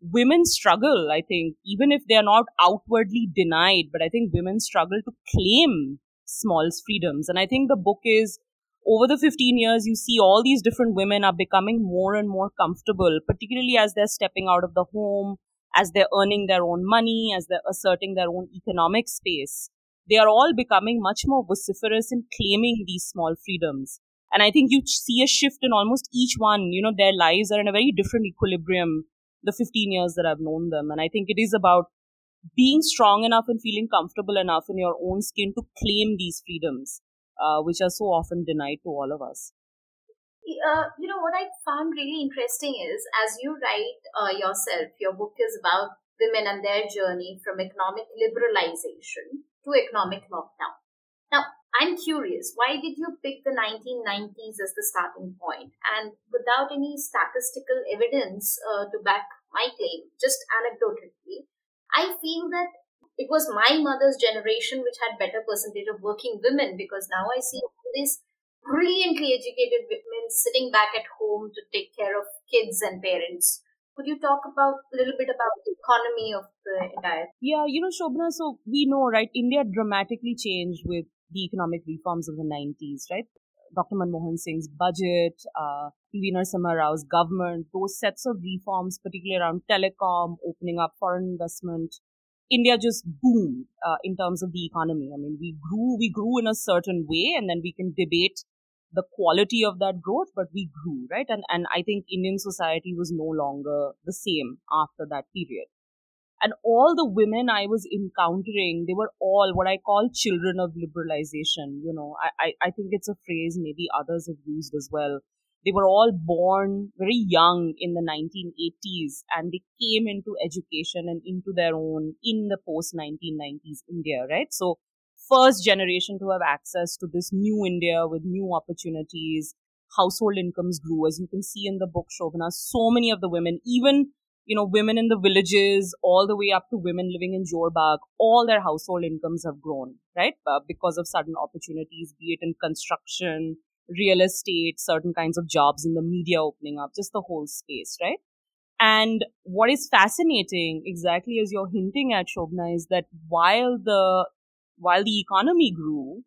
women 0.01 0.45
struggle, 0.45 1.09
I 1.11 1.23
think, 1.27 1.57
even 1.65 1.93
if 1.93 2.03
they're 2.09 2.23
not 2.23 2.45
outwardly 2.61 3.29
denied, 3.35 3.85
but 3.93 4.03
I 4.03 4.09
think 4.09 4.33
women 4.35 4.61
struggle 4.61 4.99
to 5.05 5.13
claim 5.35 6.01
small 6.25 6.69
freedoms. 6.87 7.29
And 7.29 7.39
I 7.39 7.47
think 7.47 7.69
the 7.69 7.77
book 7.77 8.01
is 8.05 8.39
over 8.87 9.07
the 9.07 9.19
15 9.19 9.59
years, 9.59 9.87
you 9.87 9.95
see 9.95 10.19
all 10.21 10.43
these 10.43 10.63
different 10.63 10.95
women 10.95 11.25
are 11.25 11.33
becoming 11.33 11.83
more 11.83 12.15
and 12.15 12.29
more 12.29 12.51
comfortable, 12.61 13.19
particularly 13.27 13.77
as 13.79 13.95
they're 13.95 14.07
stepping 14.07 14.47
out 14.49 14.63
of 14.63 14.75
the 14.75 14.85
home, 14.93 15.37
as 15.75 15.93
they're 15.93 16.09
earning 16.15 16.47
their 16.47 16.63
own 16.63 16.85
money, 16.85 17.35
as 17.37 17.47
they're 17.47 17.65
asserting 17.69 18.15
their 18.15 18.29
own 18.29 18.49
economic 18.55 19.09
space. 19.09 19.71
They 20.09 20.17
are 20.17 20.29
all 20.29 20.53
becoming 20.55 21.01
much 21.01 21.23
more 21.25 21.45
vociferous 21.47 22.13
in 22.13 22.25
claiming 22.37 22.85
these 22.87 23.05
small 23.05 23.35
freedoms. 23.43 24.01
And 24.33 24.43
I 24.43 24.51
think 24.51 24.71
you 24.71 24.83
see 24.85 25.23
a 25.23 25.27
shift 25.27 25.59
in 25.63 25.73
almost 25.73 26.09
each 26.13 26.35
one. 26.37 26.73
You 26.73 26.83
know, 26.83 26.93
their 26.97 27.13
lives 27.13 27.51
are 27.51 27.61
in 27.61 27.69
a 27.69 27.73
very 27.73 27.93
different 27.97 28.27
equilibrium 28.27 29.05
the 29.43 29.53
15 29.53 29.93
years 29.93 30.15
that 30.17 30.27
I've 30.27 30.41
known 30.41 30.71
them. 30.71 30.91
And 30.91 31.01
I 31.01 31.09
think 31.09 31.27
it 31.29 31.41
is 31.41 31.55
about 31.55 31.87
being 32.57 32.83
strong 32.83 33.25
enough 33.25 33.47
and 33.49 33.61
feeling 33.61 33.89
comfortable 33.89 34.37
enough 34.37 34.65
in 34.69 34.79
your 34.79 34.97
own 35.03 35.23
skin 35.23 35.53
to 35.57 35.63
claim 35.79 36.17
these 36.19 36.43
freedoms, 36.45 37.01
uh, 37.41 37.63
which 37.63 37.81
are 37.81 37.91
so 37.91 38.07
often 38.07 38.45
denied 38.45 38.79
to 38.85 38.91
all 38.91 39.11
of 39.13 39.23
us. 39.23 39.53
Uh, 40.45 40.93
you 41.01 41.09
know, 41.09 41.21
what 41.25 41.33
I 41.33 41.49
found 41.65 41.97
really 41.97 42.21
interesting 42.21 42.77
is, 42.77 43.01
as 43.25 43.39
you 43.41 43.57
write 43.57 44.01
uh, 44.13 44.33
yourself, 44.37 44.93
your 45.01 45.15
book 45.15 45.33
is 45.41 45.57
about 45.59 45.97
women 46.21 46.47
and 46.47 46.65
their 46.65 46.85
journey 46.85 47.41
from 47.43 47.61
economic 47.61 48.05
liberalization 48.13 49.45
to 49.65 49.73
economic 49.73 50.29
lockdown. 50.29 50.77
Now, 51.33 51.45
I'm 51.81 51.97
curious, 51.97 52.53
why 52.55 52.77
did 52.77 52.95
you 53.01 53.19
pick 53.25 53.43
the 53.43 53.51
1990s 53.51 54.63
as 54.63 54.77
the 54.77 54.85
starting 54.85 55.35
point? 55.41 55.75
And 55.83 56.13
without 56.31 56.71
any 56.71 56.95
statistical 57.01 57.83
evidence 57.91 58.61
uh, 58.63 58.85
to 58.93 59.03
back 59.03 59.27
my 59.51 59.73
claim, 59.75 60.13
just 60.21 60.39
anecdotally, 60.55 61.51
I 61.95 62.15
feel 62.21 62.51
that 62.51 62.75
it 63.17 63.31
was 63.31 63.47
my 63.55 63.79
mother's 63.79 64.19
generation 64.19 64.83
which 64.83 64.99
had 64.99 65.19
better 65.19 65.43
percentage 65.47 65.87
of 65.87 66.03
working 66.03 66.41
women 66.43 66.77
because 66.77 67.09
now 67.11 67.31
I 67.31 67.41
see 67.41 67.63
all 67.63 67.91
these 67.95 68.21
brilliantly 68.65 69.35
educated 69.39 69.87
women 69.87 70.25
sitting 70.31 70.71
back 70.73 70.91
at 70.99 71.07
home 71.21 71.53
to 71.55 71.63
take 71.73 71.95
care 71.95 72.19
of 72.19 72.27
kids 72.51 72.83
and 72.83 73.03
parents. 73.03 73.63
Could 73.97 74.07
you 74.07 74.19
talk 74.19 74.43
about 74.43 74.83
a 74.91 74.97
little 74.97 75.15
bit 75.17 75.31
about 75.31 75.55
the 75.63 75.77
economy 75.79 76.35
of 76.35 76.51
the 76.67 76.91
entire? 76.97 77.31
Yeah, 77.41 77.65
you 77.69 77.79
know, 77.79 77.95
Sobhana, 77.95 78.33
so 78.33 78.59
we 78.67 78.87
know, 78.91 79.07
right? 79.07 79.31
India 79.35 79.63
dramatically 79.63 80.35
changed 80.35 80.83
with 80.85 81.07
the 81.31 81.45
economic 81.45 81.83
reforms 81.87 82.29
of 82.29 82.35
the 82.35 82.43
90s, 82.43 83.07
right? 83.11 83.27
Dr. 83.75 83.97
Manmohan 83.97 84.39
Singh's 84.39 84.69
budget, 84.69 85.43
uh, 85.59 85.91
PV 86.15 86.33
Narasimha 86.35 86.77
Rao's 86.77 87.05
government, 87.05 87.67
those 87.73 87.99
sets 87.99 88.27
of 88.27 88.37
reforms, 88.43 88.99
particularly 89.03 89.41
around 89.41 89.63
telecom, 89.71 90.37
opening 90.47 90.79
up 90.79 90.95
foreign 90.99 91.25
investment, 91.25 91.97
India 92.51 92.77
just 92.79 93.05
boomed 93.23 93.67
uh, 93.87 93.97
in 94.05 94.17
terms 94.17 94.43
of 94.43 94.53
the 94.53 94.65
economy. 94.67 95.11
I 95.13 95.17
mean, 95.17 95.39
we 95.41 95.57
grew, 95.69 95.97
we 95.99 96.11
grew 96.11 96.39
in 96.39 96.47
a 96.47 96.55
certain 96.55 97.07
way, 97.09 97.35
and 97.37 97.49
then 97.49 97.61
we 97.63 97.73
can 97.73 97.95
debate 97.97 98.45
the 98.93 99.03
quality 99.13 99.65
of 99.65 99.79
that 99.81 100.01
growth, 100.01 100.29
but 100.37 100.47
we 100.55 100.71
grew, 100.73 101.07
right? 101.11 101.27
And 101.29 101.43
and 101.49 101.67
I 101.75 101.83
think 101.83 102.05
Indian 102.11 102.39
society 102.39 102.95
was 102.97 103.11
no 103.13 103.25
longer 103.25 103.93
the 104.05 104.13
same 104.13 104.59
after 104.71 105.07
that 105.11 105.25
period. 105.35 105.67
And 106.45 106.53
all 106.63 106.95
the 106.95 107.07
women 107.09 107.49
I 107.51 107.67
was 107.67 107.89
encountering, 107.93 108.85
they 108.87 108.95
were 108.95 109.13
all 109.21 109.53
what 109.55 109.67
I 109.67 109.79
call 109.79 110.11
children 110.15 110.61
of 110.61 110.73
liberalization. 110.77 111.81
You 111.83 111.95
know, 111.95 112.17
I, 112.23 112.31
I, 112.49 112.69
I 112.69 112.71
think 112.71 112.89
it's 112.93 113.09
a 113.09 113.17
phrase 113.27 113.59
maybe 113.61 113.89
others 113.99 114.29
have 114.29 114.37
used 114.47 114.75
as 114.77 114.91
well. 114.93 115.21
they 115.65 115.73
were 115.73 115.87
all 115.87 116.11
born 116.13 116.93
very 116.99 117.17
young 117.17 117.75
in 117.79 117.95
the 117.95 118.03
1980s 118.03 119.25
and 119.35 119.51
they 119.51 119.63
came 119.81 120.07
into 120.07 120.37
education 120.45 121.09
and 121.09 121.23
into 121.25 121.53
their 121.57 121.75
own 121.75 122.15
in 122.23 122.49
the 122.49 122.59
post 122.69 122.95
1990s 122.95 123.83
India, 123.89 124.27
right? 124.31 124.53
So, 124.53 124.79
first 125.29 125.65
generation 125.65 126.19
to 126.19 126.31
have 126.31 126.43
access 126.47 126.97
to 126.99 127.07
this 127.11 127.33
new 127.33 127.65
India 127.67 128.07
with 128.07 128.23
new 128.25 128.55
opportunities. 128.55 129.55
Household 129.97 130.37
incomes 130.39 130.79
grew, 130.81 131.07
as 131.07 131.19
you 131.19 131.27
can 131.27 131.43
see 131.43 131.67
in 131.67 131.79
the 131.79 131.87
book, 131.87 132.09
Sobhana. 132.21 132.51
So 132.53 132.91
many 132.91 133.11
of 133.11 133.21
the 133.21 133.29
women, 133.29 133.61
even 133.65 134.11
you 134.47 134.57
know, 134.57 134.65
women 134.65 134.99
in 134.99 135.09
the 135.09 135.19
villages, 135.19 135.95
all 136.03 136.27
the 136.27 136.37
way 136.37 136.51
up 136.55 136.69
to 136.71 136.77
women 136.77 137.11
living 137.13 137.35
in 137.35 137.45
Jorbagh, 137.45 137.99
all 138.19 138.47
their 138.47 138.61
household 138.61 139.05
incomes 139.05 139.45
have 139.45 139.61
grown, 139.61 139.97
right? 140.17 140.35
Uh, 140.47 140.61
because 140.67 140.99
of 140.99 141.09
sudden 141.09 141.35
opportunities, 141.41 142.15
be 142.19 142.33
it 142.33 142.41
in 142.43 142.55
construction, 142.63 143.57
real 143.89 144.21
estate, 144.21 144.79
certain 144.79 145.15
kinds 145.15 145.39
of 145.39 145.47
jobs 145.49 145.85
in 145.87 145.95
the 145.95 146.03
media 146.03 146.43
opening 146.43 146.79
up, 146.79 146.93
just 146.95 147.13
the 147.13 147.23
whole 147.23 147.47
space, 147.47 147.97
right? 148.03 148.19
And 148.81 149.25
what 149.45 149.71
is 149.71 149.89
fascinating, 149.91 150.83
exactly 150.85 151.39
as 151.43 151.53
you're 151.53 151.69
hinting 151.73 152.13
at, 152.13 152.27
Sobhana, 152.37 152.75
is 152.75 152.87
that 152.91 153.07
while 153.29 153.79
the 153.79 154.29
while 154.79 155.05
the 155.05 155.21
economy 155.21 155.71
grew, 155.71 156.25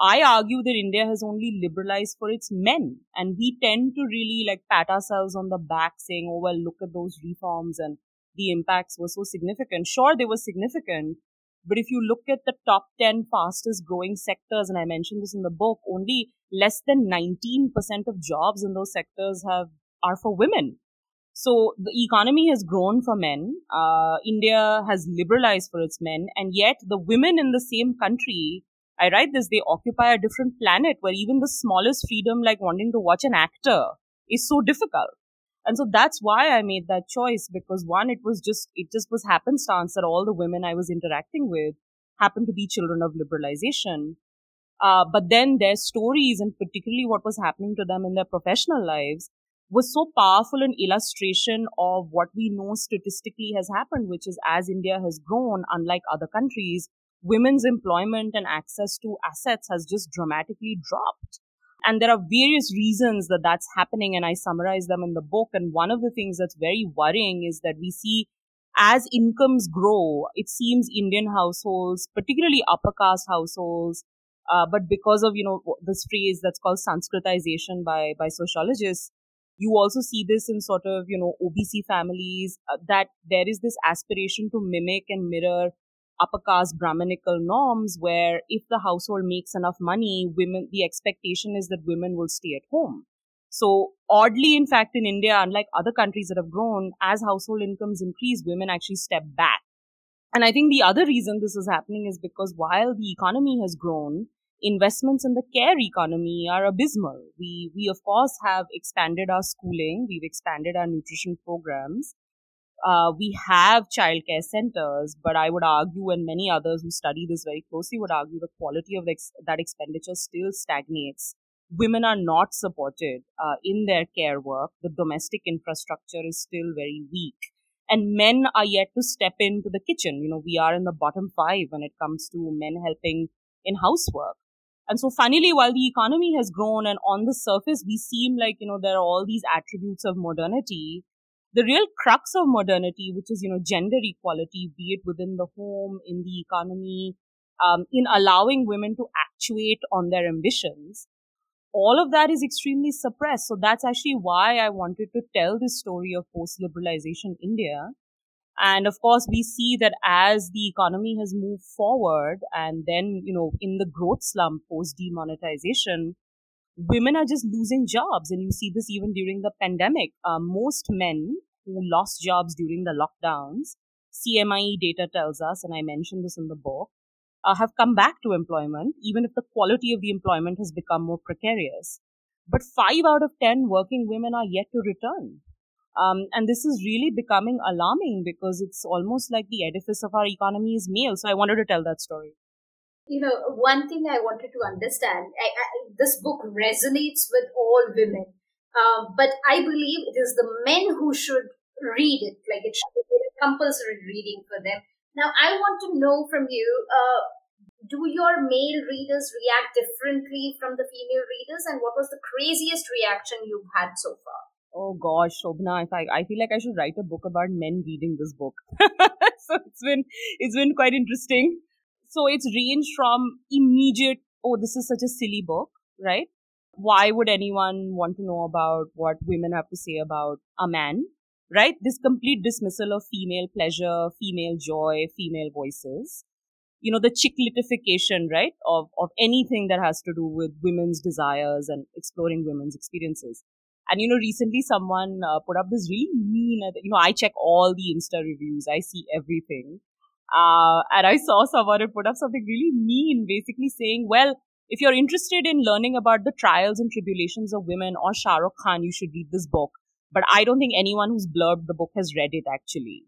I 0.00 0.22
argue 0.22 0.62
that 0.62 0.70
India 0.70 1.06
has 1.06 1.22
only 1.22 1.60
liberalized 1.62 2.16
for 2.18 2.30
its 2.30 2.48
men, 2.50 3.00
and 3.14 3.36
we 3.38 3.58
tend 3.62 3.94
to 3.96 4.02
really 4.02 4.44
like 4.48 4.62
pat 4.70 4.88
ourselves 4.88 5.36
on 5.36 5.50
the 5.50 5.58
back, 5.58 5.94
saying, 5.98 6.28
"Oh 6.30 6.40
well, 6.40 6.56
look 6.58 6.76
at 6.82 6.94
those 6.94 7.18
reforms 7.22 7.78
and 7.78 7.98
the 8.34 8.50
impacts 8.50 8.98
were 8.98 9.08
so 9.08 9.24
significant." 9.24 9.86
Sure, 9.86 10.16
they 10.16 10.24
were 10.24 10.38
significant, 10.38 11.18
but 11.66 11.78
if 11.78 11.90
you 11.90 12.00
look 12.00 12.22
at 12.28 12.40
the 12.46 12.54
top 12.64 12.86
10 13.00 13.26
fastest 13.30 13.84
growing 13.84 14.16
sectors, 14.16 14.70
and 14.70 14.78
I 14.78 14.84
mentioned 14.84 15.22
this 15.22 15.34
in 15.34 15.42
the 15.42 15.50
book, 15.50 15.80
only 15.88 16.32
less 16.50 16.82
than 16.86 17.06
19% 17.06 18.08
of 18.08 18.20
jobs 18.20 18.64
in 18.64 18.72
those 18.74 18.92
sectors 18.92 19.44
have 19.48 19.68
are 20.02 20.16
for 20.16 20.34
women. 20.34 20.78
So 21.32 21.74
the 21.78 21.92
economy 21.94 22.48
has 22.48 22.64
grown 22.64 23.02
for 23.02 23.14
men. 23.16 23.62
Uh, 23.70 24.16
India 24.26 24.82
has 24.88 25.06
liberalized 25.08 25.70
for 25.70 25.80
its 25.80 25.98
men, 26.00 26.26
and 26.36 26.54
yet 26.54 26.76
the 26.86 26.98
women 26.98 27.38
in 27.38 27.52
the 27.52 27.60
same 27.60 27.94
country, 27.98 28.64
I 29.00 29.08
write 29.08 29.30
this, 29.32 29.48
they 29.50 29.62
occupy 29.66 30.12
a 30.12 30.18
different 30.18 30.54
planet 30.60 30.98
where 31.00 31.14
even 31.14 31.40
the 31.40 31.48
smallest 31.48 32.06
freedom, 32.06 32.42
like 32.44 32.60
wanting 32.60 32.92
to 32.92 33.00
watch 33.00 33.20
an 33.24 33.32
actor, 33.34 33.84
is 34.28 34.46
so 34.46 34.60
difficult. 34.60 35.10
And 35.64 35.76
so 35.76 35.86
that's 35.90 36.18
why 36.20 36.50
I 36.50 36.62
made 36.62 36.86
that 36.88 37.08
choice 37.08 37.48
because 37.52 37.84
one, 37.86 38.10
it 38.10 38.18
was 38.22 38.40
just, 38.40 38.68
it 38.74 38.88
just 38.92 39.08
was 39.10 39.24
happenstance 39.28 39.94
that 39.94 40.04
all 40.04 40.24
the 40.24 40.34
women 40.34 40.64
I 40.64 40.74
was 40.74 40.90
interacting 40.90 41.48
with 41.48 41.74
happened 42.20 42.46
to 42.46 42.52
be 42.52 42.66
children 42.66 43.00
of 43.02 43.12
liberalization. 43.12 44.16
Uh, 44.82 45.04
but 45.10 45.24
then 45.28 45.58
their 45.58 45.76
stories 45.76 46.40
and 46.40 46.54
particularly 46.58 47.06
what 47.06 47.24
was 47.24 47.38
happening 47.42 47.74
to 47.76 47.84
them 47.84 48.04
in 48.04 48.14
their 48.14 48.24
professional 48.24 48.86
lives 48.86 49.30
was 49.70 49.92
so 49.92 50.10
powerful 50.18 50.62
an 50.62 50.74
illustration 50.82 51.66
of 51.78 52.08
what 52.10 52.28
we 52.34 52.50
know 52.52 52.74
statistically 52.74 53.52
has 53.56 53.68
happened, 53.74 54.08
which 54.08 54.26
is 54.26 54.38
as 54.46 54.68
India 54.68 54.98
has 55.02 55.20
grown, 55.24 55.62
unlike 55.70 56.02
other 56.12 56.26
countries, 56.26 56.88
women's 57.22 57.64
employment 57.64 58.32
and 58.34 58.46
access 58.46 58.98
to 58.98 59.16
assets 59.24 59.68
has 59.70 59.86
just 59.88 60.10
dramatically 60.10 60.78
dropped. 60.82 61.40
And 61.84 62.00
there 62.00 62.10
are 62.10 62.18
various 62.18 62.72
reasons 62.74 63.28
that 63.28 63.40
that's 63.42 63.66
happening, 63.76 64.14
and 64.14 64.24
I 64.24 64.34
summarize 64.34 64.86
them 64.86 65.02
in 65.02 65.14
the 65.14 65.22
book. 65.22 65.48
And 65.54 65.72
one 65.72 65.90
of 65.90 66.02
the 66.02 66.10
things 66.14 66.36
that's 66.38 66.56
very 66.58 66.86
worrying 66.94 67.46
is 67.48 67.60
that 67.64 67.76
we 67.80 67.90
see 67.90 68.28
as 68.76 69.06
incomes 69.12 69.68
grow, 69.68 70.26
it 70.34 70.48
seems 70.48 70.88
Indian 70.96 71.26
households, 71.34 72.08
particularly 72.14 72.62
upper 72.68 72.92
caste 72.98 73.26
households, 73.28 74.04
uh, 74.50 74.66
but 74.70 74.88
because 74.88 75.22
of 75.22 75.32
you 75.34 75.44
know 75.44 75.76
this 75.82 76.04
phrase 76.10 76.40
that's 76.42 76.58
called 76.58 76.78
Sanskritization 76.78 77.84
by 77.84 78.14
by 78.18 78.28
sociologists, 78.28 79.10
you 79.58 79.72
also 79.76 80.00
see 80.00 80.24
this 80.26 80.48
in 80.48 80.60
sort 80.60 80.82
of 80.86 81.04
you 81.08 81.18
know 81.18 81.34
OBC 81.42 81.84
families 81.86 82.58
uh, 82.72 82.78
that 82.88 83.08
there 83.28 83.44
is 83.46 83.60
this 83.60 83.76
aspiration 83.86 84.50
to 84.50 84.60
mimic 84.60 85.04
and 85.08 85.28
mirror 85.28 85.70
upper 86.20 86.38
caste 86.46 86.78
Brahminical 86.78 87.38
norms 87.40 87.96
where 87.98 88.42
if 88.48 88.62
the 88.68 88.80
household 88.80 89.22
makes 89.24 89.54
enough 89.54 89.76
money, 89.80 90.28
women 90.36 90.68
the 90.70 90.84
expectation 90.84 91.56
is 91.56 91.68
that 91.68 91.84
women 91.86 92.16
will 92.16 92.28
stay 92.28 92.54
at 92.56 92.68
home. 92.70 93.06
So 93.48 93.92
oddly, 94.08 94.54
in 94.56 94.66
fact, 94.66 94.90
in 94.94 95.06
India, 95.06 95.36
unlike 95.40 95.66
other 95.76 95.92
countries 95.92 96.28
that 96.28 96.36
have 96.36 96.50
grown, 96.50 96.92
as 97.02 97.22
household 97.22 97.62
incomes 97.62 98.00
increase, 98.00 98.44
women 98.46 98.70
actually 98.70 98.96
step 98.96 99.24
back. 99.26 99.60
And 100.32 100.44
I 100.44 100.52
think 100.52 100.70
the 100.70 100.82
other 100.82 101.04
reason 101.04 101.40
this 101.40 101.56
is 101.56 101.68
happening 101.70 102.06
is 102.08 102.18
because 102.18 102.54
while 102.56 102.94
the 102.94 103.10
economy 103.10 103.58
has 103.62 103.74
grown, 103.74 104.28
investments 104.62 105.24
in 105.24 105.34
the 105.34 105.42
care 105.52 105.74
economy 105.78 106.46
are 106.50 106.64
abysmal. 106.64 107.20
We, 107.38 107.72
we 107.74 107.88
of 107.88 107.98
course 108.04 108.38
have 108.44 108.66
expanded 108.72 109.30
our 109.30 109.42
schooling. 109.42 110.06
We've 110.08 110.22
expanded 110.22 110.76
our 110.76 110.86
nutrition 110.86 111.38
programs. 111.44 112.14
Uh, 112.84 113.12
we 113.18 113.38
have 113.46 113.88
childcare 113.88 114.42
centers, 114.42 115.16
but 115.22 115.36
I 115.36 115.50
would 115.50 115.64
argue, 115.64 116.10
and 116.10 116.24
many 116.24 116.50
others 116.50 116.82
who 116.82 116.90
study 116.90 117.26
this 117.28 117.44
very 117.44 117.64
closely 117.70 117.98
would 117.98 118.10
argue, 118.10 118.40
the 118.40 118.48
quality 118.58 118.96
of 118.96 119.06
ex- 119.08 119.32
that 119.46 119.60
expenditure 119.60 120.14
still 120.14 120.52
stagnates. 120.52 121.34
Women 121.70 122.04
are 122.04 122.16
not 122.16 122.54
supported 122.54 123.22
uh, 123.38 123.56
in 123.62 123.86
their 123.86 124.04
care 124.06 124.40
work. 124.40 124.70
The 124.82 124.88
domestic 124.88 125.42
infrastructure 125.46 126.22
is 126.26 126.40
still 126.40 126.72
very 126.74 127.04
weak. 127.12 127.36
And 127.88 128.14
men 128.14 128.44
are 128.54 128.64
yet 128.64 128.88
to 128.96 129.02
step 129.02 129.34
into 129.38 129.68
the 129.70 129.80
kitchen. 129.80 130.22
You 130.22 130.30
know, 130.30 130.42
we 130.44 130.58
are 130.58 130.74
in 130.74 130.84
the 130.84 130.92
bottom 130.92 131.32
five 131.36 131.66
when 131.70 131.82
it 131.82 131.92
comes 132.00 132.28
to 132.30 132.50
men 132.52 132.82
helping 132.84 133.28
in 133.64 133.76
housework. 133.76 134.36
And 134.88 134.98
so 134.98 135.10
funnily, 135.10 135.52
while 135.52 135.72
the 135.72 135.86
economy 135.86 136.34
has 136.36 136.50
grown 136.50 136.86
and 136.86 136.98
on 137.06 137.24
the 137.24 137.34
surface 137.34 137.84
we 137.86 137.96
seem 137.96 138.36
like, 138.36 138.56
you 138.58 138.66
know, 138.66 138.78
there 138.80 138.96
are 138.96 139.02
all 139.02 139.24
these 139.26 139.42
attributes 139.54 140.04
of 140.04 140.16
modernity, 140.16 141.04
the 141.52 141.64
real 141.64 141.86
crux 141.98 142.32
of 142.36 142.44
modernity, 142.46 143.12
which 143.14 143.30
is, 143.30 143.42
you 143.42 143.50
know, 143.50 143.60
gender 143.64 143.96
equality, 144.02 144.70
be 144.76 144.94
it 144.94 145.00
within 145.04 145.36
the 145.36 145.46
home, 145.56 145.98
in 146.06 146.22
the 146.22 146.40
economy, 146.40 147.16
um, 147.64 147.84
in 147.92 148.04
allowing 148.12 148.66
women 148.66 148.94
to 148.96 149.06
actuate 149.26 149.80
on 149.92 150.10
their 150.10 150.28
ambitions, 150.28 151.08
all 151.72 152.02
of 152.02 152.10
that 152.10 152.30
is 152.30 152.42
extremely 152.42 152.90
suppressed. 152.90 153.46
So 153.46 153.56
that's 153.60 153.84
actually 153.84 154.16
why 154.20 154.58
I 154.58 154.70
wanted 154.70 155.08
to 155.14 155.22
tell 155.34 155.58
this 155.58 155.78
story 155.78 156.14
of 156.16 156.26
post-liberalization 156.34 157.36
India 157.42 157.90
and 158.60 158.86
of 158.86 159.00
course, 159.00 159.26
we 159.28 159.42
see 159.42 159.78
that 159.80 159.94
as 160.04 160.50
the 160.52 160.68
economy 160.68 161.16
has 161.18 161.32
moved 161.34 161.64
forward 161.64 162.40
and 162.52 162.84
then, 162.86 163.22
you 163.24 163.32
know, 163.32 163.52
in 163.60 163.78
the 163.78 163.86
growth 163.86 164.22
slump 164.22 164.62
post 164.70 164.98
demonetization, 164.98 166.16
women 166.76 167.16
are 167.16 167.24
just 167.24 167.46
losing 167.50 167.86
jobs. 167.88 168.30
And 168.30 168.42
you 168.42 168.50
see 168.50 168.72
this 168.74 168.90
even 168.90 169.12
during 169.12 169.42
the 169.42 169.52
pandemic. 169.60 170.10
Uh, 170.24 170.38
most 170.38 170.86
men 170.90 171.36
who 171.64 171.80
lost 171.82 172.20
jobs 172.20 172.54
during 172.54 172.84
the 172.84 172.94
lockdowns, 172.94 173.76
CMIE 174.12 174.78
data 174.80 175.08
tells 175.12 175.40
us, 175.40 175.62
and 175.64 175.74
I 175.74 175.82
mentioned 175.82 176.24
this 176.24 176.38
in 176.38 176.48
the 176.48 176.56
book, 176.56 176.90
uh, 177.44 177.54
have 177.54 177.70
come 177.76 177.94
back 177.94 178.16
to 178.22 178.32
employment, 178.32 178.96
even 179.02 179.24
if 179.24 179.32
the 179.34 179.42
quality 179.52 179.92
of 179.92 180.00
the 180.00 180.10
employment 180.10 180.58
has 180.58 180.72
become 180.72 181.02
more 181.02 181.20
precarious. 181.24 182.00
But 182.48 182.62
five 182.62 183.04
out 183.06 183.22
of 183.22 183.30
10 183.42 183.68
working 183.68 184.06
women 184.08 184.34
are 184.34 184.44
yet 184.44 184.66
to 184.72 184.82
return. 184.84 185.40
Um, 185.98 186.26
and 186.32 186.48
this 186.48 186.64
is 186.64 186.82
really 186.84 187.10
becoming 187.14 187.58
alarming 187.66 188.22
because 188.24 188.60
it's 188.60 188.84
almost 188.84 189.32
like 189.32 189.46
the 189.50 189.66
edifice 189.66 190.02
of 190.02 190.14
our 190.14 190.26
economy 190.26 190.74
is 190.74 190.88
male. 190.90 191.16
So 191.16 191.28
I 191.28 191.34
wanted 191.34 191.56
to 191.56 191.64
tell 191.64 191.82
that 191.84 192.00
story. 192.00 192.34
You 193.06 193.20
know, 193.20 193.54
one 193.58 193.88
thing 193.88 194.06
I 194.08 194.22
wanted 194.22 194.54
to 194.54 194.60
understand 194.62 195.34
I, 195.34 195.48
I, 195.50 195.66
this 196.00 196.16
book 196.16 196.40
resonates 196.48 197.28
with 197.28 197.52
all 197.52 197.92
women, 197.94 198.32
um, 198.72 199.12
but 199.16 199.30
I 199.44 199.60
believe 199.60 200.08
it 200.08 200.16
is 200.16 200.34
the 200.34 200.48
men 200.64 200.96
who 200.96 201.12
should 201.12 201.52
read 201.84 202.24
it, 202.24 202.40
like 202.48 202.64
it 202.64 202.74
should 202.74 202.94
be 202.96 203.04
a 203.04 203.32
compulsory 203.44 204.00
reading 204.08 204.42
for 204.48 204.58
them. 204.64 204.80
Now, 205.14 205.30
I 205.36 205.52
want 205.60 205.76
to 205.84 205.98
know 206.00 206.26
from 206.30 206.46
you 206.48 206.66
uh, 206.88 207.20
do 207.88 208.06
your 208.06 208.40
male 208.40 208.80
readers 208.86 209.32
react 209.34 209.74
differently 209.74 210.56
from 210.60 210.76
the 210.76 210.86
female 210.86 211.26
readers, 211.26 211.64
and 211.66 211.80
what 211.82 211.98
was 211.98 212.08
the 212.08 212.22
craziest 212.22 212.86
reaction 212.88 213.38
you've 213.44 213.68
had 213.74 213.96
so 213.96 214.16
far? 214.24 214.40
Oh 214.72 214.94
gosh, 214.94 215.34
Sobhana, 215.42 215.82
if 215.82 215.92
I, 215.92 216.06
I 216.12 216.24
feel 216.24 216.38
like 216.38 216.54
I 216.54 216.62
should 216.62 216.78
write 216.78 216.94
a 216.98 217.02
book 217.02 217.26
about 217.26 217.50
men 217.50 217.82
reading 217.84 218.16
this 218.18 218.32
book. 218.32 218.54
so 218.78 219.58
it's 219.66 219.82
been, 219.82 220.04
it's 220.38 220.54
been 220.54 220.74
quite 220.74 220.94
interesting. 220.94 221.58
So 222.08 222.26
it's 222.28 222.46
ranged 222.46 222.90
from 222.94 223.40
immediate, 223.50 224.18
oh, 224.44 224.56
this 224.60 224.76
is 224.76 224.86
such 224.86 225.02
a 225.02 225.08
silly 225.08 225.42
book, 225.44 225.70
right? 226.02 226.26
Why 226.72 227.10
would 227.10 227.28
anyone 227.28 227.94
want 227.94 228.16
to 228.16 228.24
know 228.24 228.44
about 228.44 228.86
what 228.94 229.16
women 229.24 229.52
have 229.52 229.68
to 229.68 229.76
say 229.76 229.98
about 230.02 230.38
a 230.58 230.68
man, 230.68 231.04
right? 231.54 231.74
This 231.80 231.98
complete 232.04 232.42
dismissal 232.42 232.92
of 232.92 233.04
female 233.10 233.48
pleasure, 233.54 234.08
female 234.18 234.56
joy, 234.58 235.06
female 235.16 235.50
voices. 235.52 236.24
You 236.80 236.92
know, 236.92 237.00
the 237.00 237.10
chicklitification, 237.10 238.28
right? 238.32 238.52
Of, 238.66 238.88
of 238.98 239.10
anything 239.18 239.68
that 239.68 239.80
has 239.82 240.00
to 240.02 240.12
do 240.14 240.24
with 240.24 240.52
women's 240.62 241.00
desires 241.00 241.68
and 241.68 241.84
exploring 241.94 242.44
women's 242.46 242.74
experiences. 242.74 243.44
And 243.90 244.00
you 244.00 244.08
know, 244.08 244.16
recently 244.16 244.62
someone 244.62 245.20
uh, 245.26 245.40
put 245.40 245.56
up 245.56 245.66
this 245.70 245.88
really 245.90 246.08
mean. 246.14 246.60
You 246.82 246.90
know, 246.90 246.96
I 246.96 247.12
check 247.12 247.32
all 247.36 247.74
the 247.76 247.94
Insta 247.94 248.22
reviews. 248.22 248.66
I 248.70 248.80
see 248.80 249.04
everything. 249.14 249.80
Uh, 250.32 250.82
and 250.94 251.06
I 251.06 251.16
saw 251.16 251.44
someone 251.44 251.80
put 251.92 252.06
up 252.06 252.14
something 252.14 252.44
really 252.46 252.70
mean, 252.72 253.26
basically 253.26 253.68
saying, 253.68 254.06
"Well, 254.08 254.36
if 254.70 254.80
you're 254.80 254.94
interested 254.94 255.46
in 255.46 255.64
learning 255.64 255.96
about 255.96 256.20
the 256.24 256.32
trials 256.38 256.78
and 256.78 256.90
tribulations 256.90 257.52
of 257.52 257.66
women 257.66 257.94
or 258.00 258.14
Shah 258.14 258.36
Rukh 258.36 258.54
Khan, 258.62 258.84
you 258.84 258.92
should 258.92 259.10
read 259.12 259.26
this 259.32 259.46
book. 259.46 259.72
But 260.12 260.22
I 260.32 260.44
don't 260.44 260.58
think 260.58 260.74
anyone 260.78 261.10
who's 261.10 261.26
blurbed 261.26 261.66
the 261.66 261.74
book 261.74 261.90
has 261.96 262.14
read 262.16 262.30
it 262.32 262.44
actually. 262.52 263.02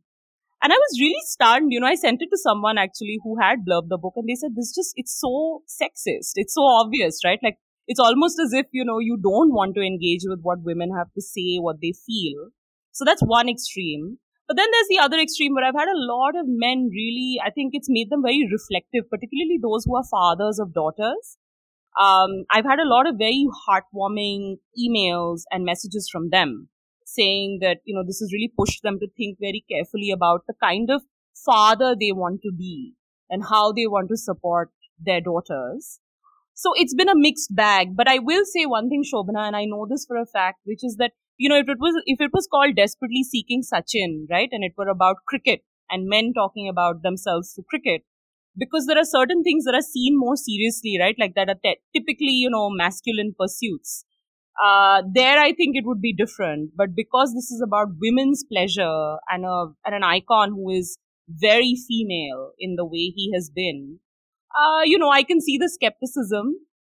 And 0.62 0.72
I 0.72 0.76
was 0.76 0.98
really 1.00 1.22
stunned. 1.26 1.72
You 1.72 1.80
know, 1.80 1.86
I 1.86 1.94
sent 1.94 2.20
it 2.20 2.30
to 2.30 2.38
someone 2.38 2.78
actually 2.78 3.18
who 3.22 3.40
had 3.40 3.64
blurbed 3.68 3.88
the 3.90 3.98
book 3.98 4.14
and 4.16 4.28
they 4.28 4.34
said, 4.34 4.56
this 4.56 4.74
just, 4.74 4.92
it's 4.96 5.18
so 5.18 5.62
sexist. 5.66 6.34
It's 6.34 6.54
so 6.54 6.62
obvious, 6.62 7.20
right? 7.24 7.38
Like, 7.42 7.58
it's 7.86 8.00
almost 8.00 8.38
as 8.38 8.52
if, 8.52 8.66
you 8.72 8.84
know, 8.84 8.98
you 8.98 9.18
don't 9.22 9.54
want 9.54 9.74
to 9.76 9.82
engage 9.82 10.22
with 10.24 10.40
what 10.42 10.62
women 10.62 10.90
have 10.96 11.12
to 11.14 11.22
say, 11.22 11.58
what 11.58 11.76
they 11.80 11.92
feel. 12.06 12.50
So 12.92 13.04
that's 13.04 13.22
one 13.22 13.48
extreme. 13.48 14.18
But 14.46 14.56
then 14.56 14.68
there's 14.70 14.88
the 14.88 14.98
other 14.98 15.18
extreme 15.18 15.54
where 15.54 15.64
I've 15.64 15.78
had 15.78 15.88
a 15.88 15.94
lot 15.94 16.34
of 16.36 16.46
men 16.46 16.90
really, 16.92 17.38
I 17.44 17.50
think 17.50 17.70
it's 17.74 17.90
made 17.90 18.10
them 18.10 18.22
very 18.22 18.46
reflective, 18.50 19.10
particularly 19.10 19.58
those 19.62 19.84
who 19.84 19.96
are 19.96 20.04
fathers 20.10 20.58
of 20.58 20.74
daughters. 20.74 21.38
Um, 22.00 22.44
I've 22.50 22.64
had 22.64 22.78
a 22.78 22.88
lot 22.88 23.06
of 23.06 23.16
very 23.18 23.46
heartwarming 23.68 24.56
emails 24.78 25.42
and 25.50 25.64
messages 25.64 26.08
from 26.10 26.30
them 26.30 26.68
saying 27.04 27.58
that, 27.60 27.78
you 27.84 27.94
know, 27.94 28.02
this 28.06 28.20
has 28.20 28.32
really 28.32 28.52
pushed 28.58 28.82
them 28.82 28.98
to 28.98 29.08
think 29.16 29.38
very 29.38 29.64
carefully 29.70 30.10
about 30.10 30.44
the 30.46 30.54
kind 30.62 30.90
of 30.90 31.02
father 31.44 31.94
they 31.98 32.12
want 32.12 32.40
to 32.42 32.52
be 32.56 32.94
and 33.28 33.44
how 33.48 33.72
they 33.72 33.86
want 33.86 34.08
to 34.08 34.16
support 34.16 34.70
their 34.98 35.20
daughters. 35.20 36.00
So 36.54 36.72
it's 36.76 36.94
been 36.94 37.08
a 37.08 37.16
mixed 37.16 37.54
bag, 37.54 37.96
but 37.96 38.08
I 38.08 38.18
will 38.18 38.44
say 38.44 38.66
one 38.66 38.88
thing, 38.88 39.02
Sobhana, 39.02 39.46
and 39.46 39.56
I 39.56 39.64
know 39.64 39.86
this 39.88 40.04
for 40.06 40.16
a 40.16 40.26
fact, 40.26 40.60
which 40.64 40.80
is 40.82 40.96
that, 40.98 41.12
you 41.36 41.48
know, 41.48 41.56
if 41.56 41.68
it 41.68 41.78
was, 41.80 42.00
if 42.06 42.20
it 42.20 42.30
was 42.32 42.46
called 42.46 42.76
Desperately 42.76 43.24
Seeking 43.24 43.62
Sachin, 43.62 44.26
right, 44.30 44.48
and 44.52 44.62
it 44.62 44.72
were 44.76 44.88
about 44.88 45.16
cricket 45.26 45.62
and 45.90 46.08
men 46.08 46.32
talking 46.34 46.68
about 46.68 47.02
themselves 47.02 47.52
through 47.52 47.64
cricket, 47.68 48.02
because 48.56 48.86
there 48.86 48.98
are 48.98 49.04
certain 49.04 49.42
things 49.42 49.64
that 49.64 49.74
are 49.74 49.82
seen 49.82 50.18
more 50.18 50.36
seriously, 50.36 50.96
right, 51.00 51.16
like 51.18 51.34
that 51.34 51.48
are 51.48 51.60
typically, 51.94 52.32
you 52.32 52.50
know, 52.50 52.68
masculine 52.70 53.34
pursuits 53.38 54.04
uh, 54.60 55.02
there 55.12 55.38
I 55.38 55.52
think 55.52 55.76
it 55.76 55.84
would 55.86 56.00
be 56.00 56.12
different. 56.12 56.70
But 56.76 56.94
because 56.94 57.34
this 57.34 57.50
is 57.50 57.62
about 57.64 57.88
women's 58.00 58.44
pleasure 58.44 59.16
and 59.30 59.44
a 59.44 59.66
and 59.84 59.94
an 59.94 60.04
icon 60.04 60.50
who 60.50 60.70
is 60.70 60.98
very 61.28 61.74
female 61.88 62.52
in 62.58 62.76
the 62.76 62.84
way 62.84 63.12
he 63.16 63.30
has 63.34 63.50
been, 63.54 63.98
uh, 64.54 64.82
you 64.84 64.98
know, 64.98 65.10
I 65.10 65.22
can 65.22 65.40
see 65.40 65.58
the 65.58 65.68
skepticism. 65.68 66.54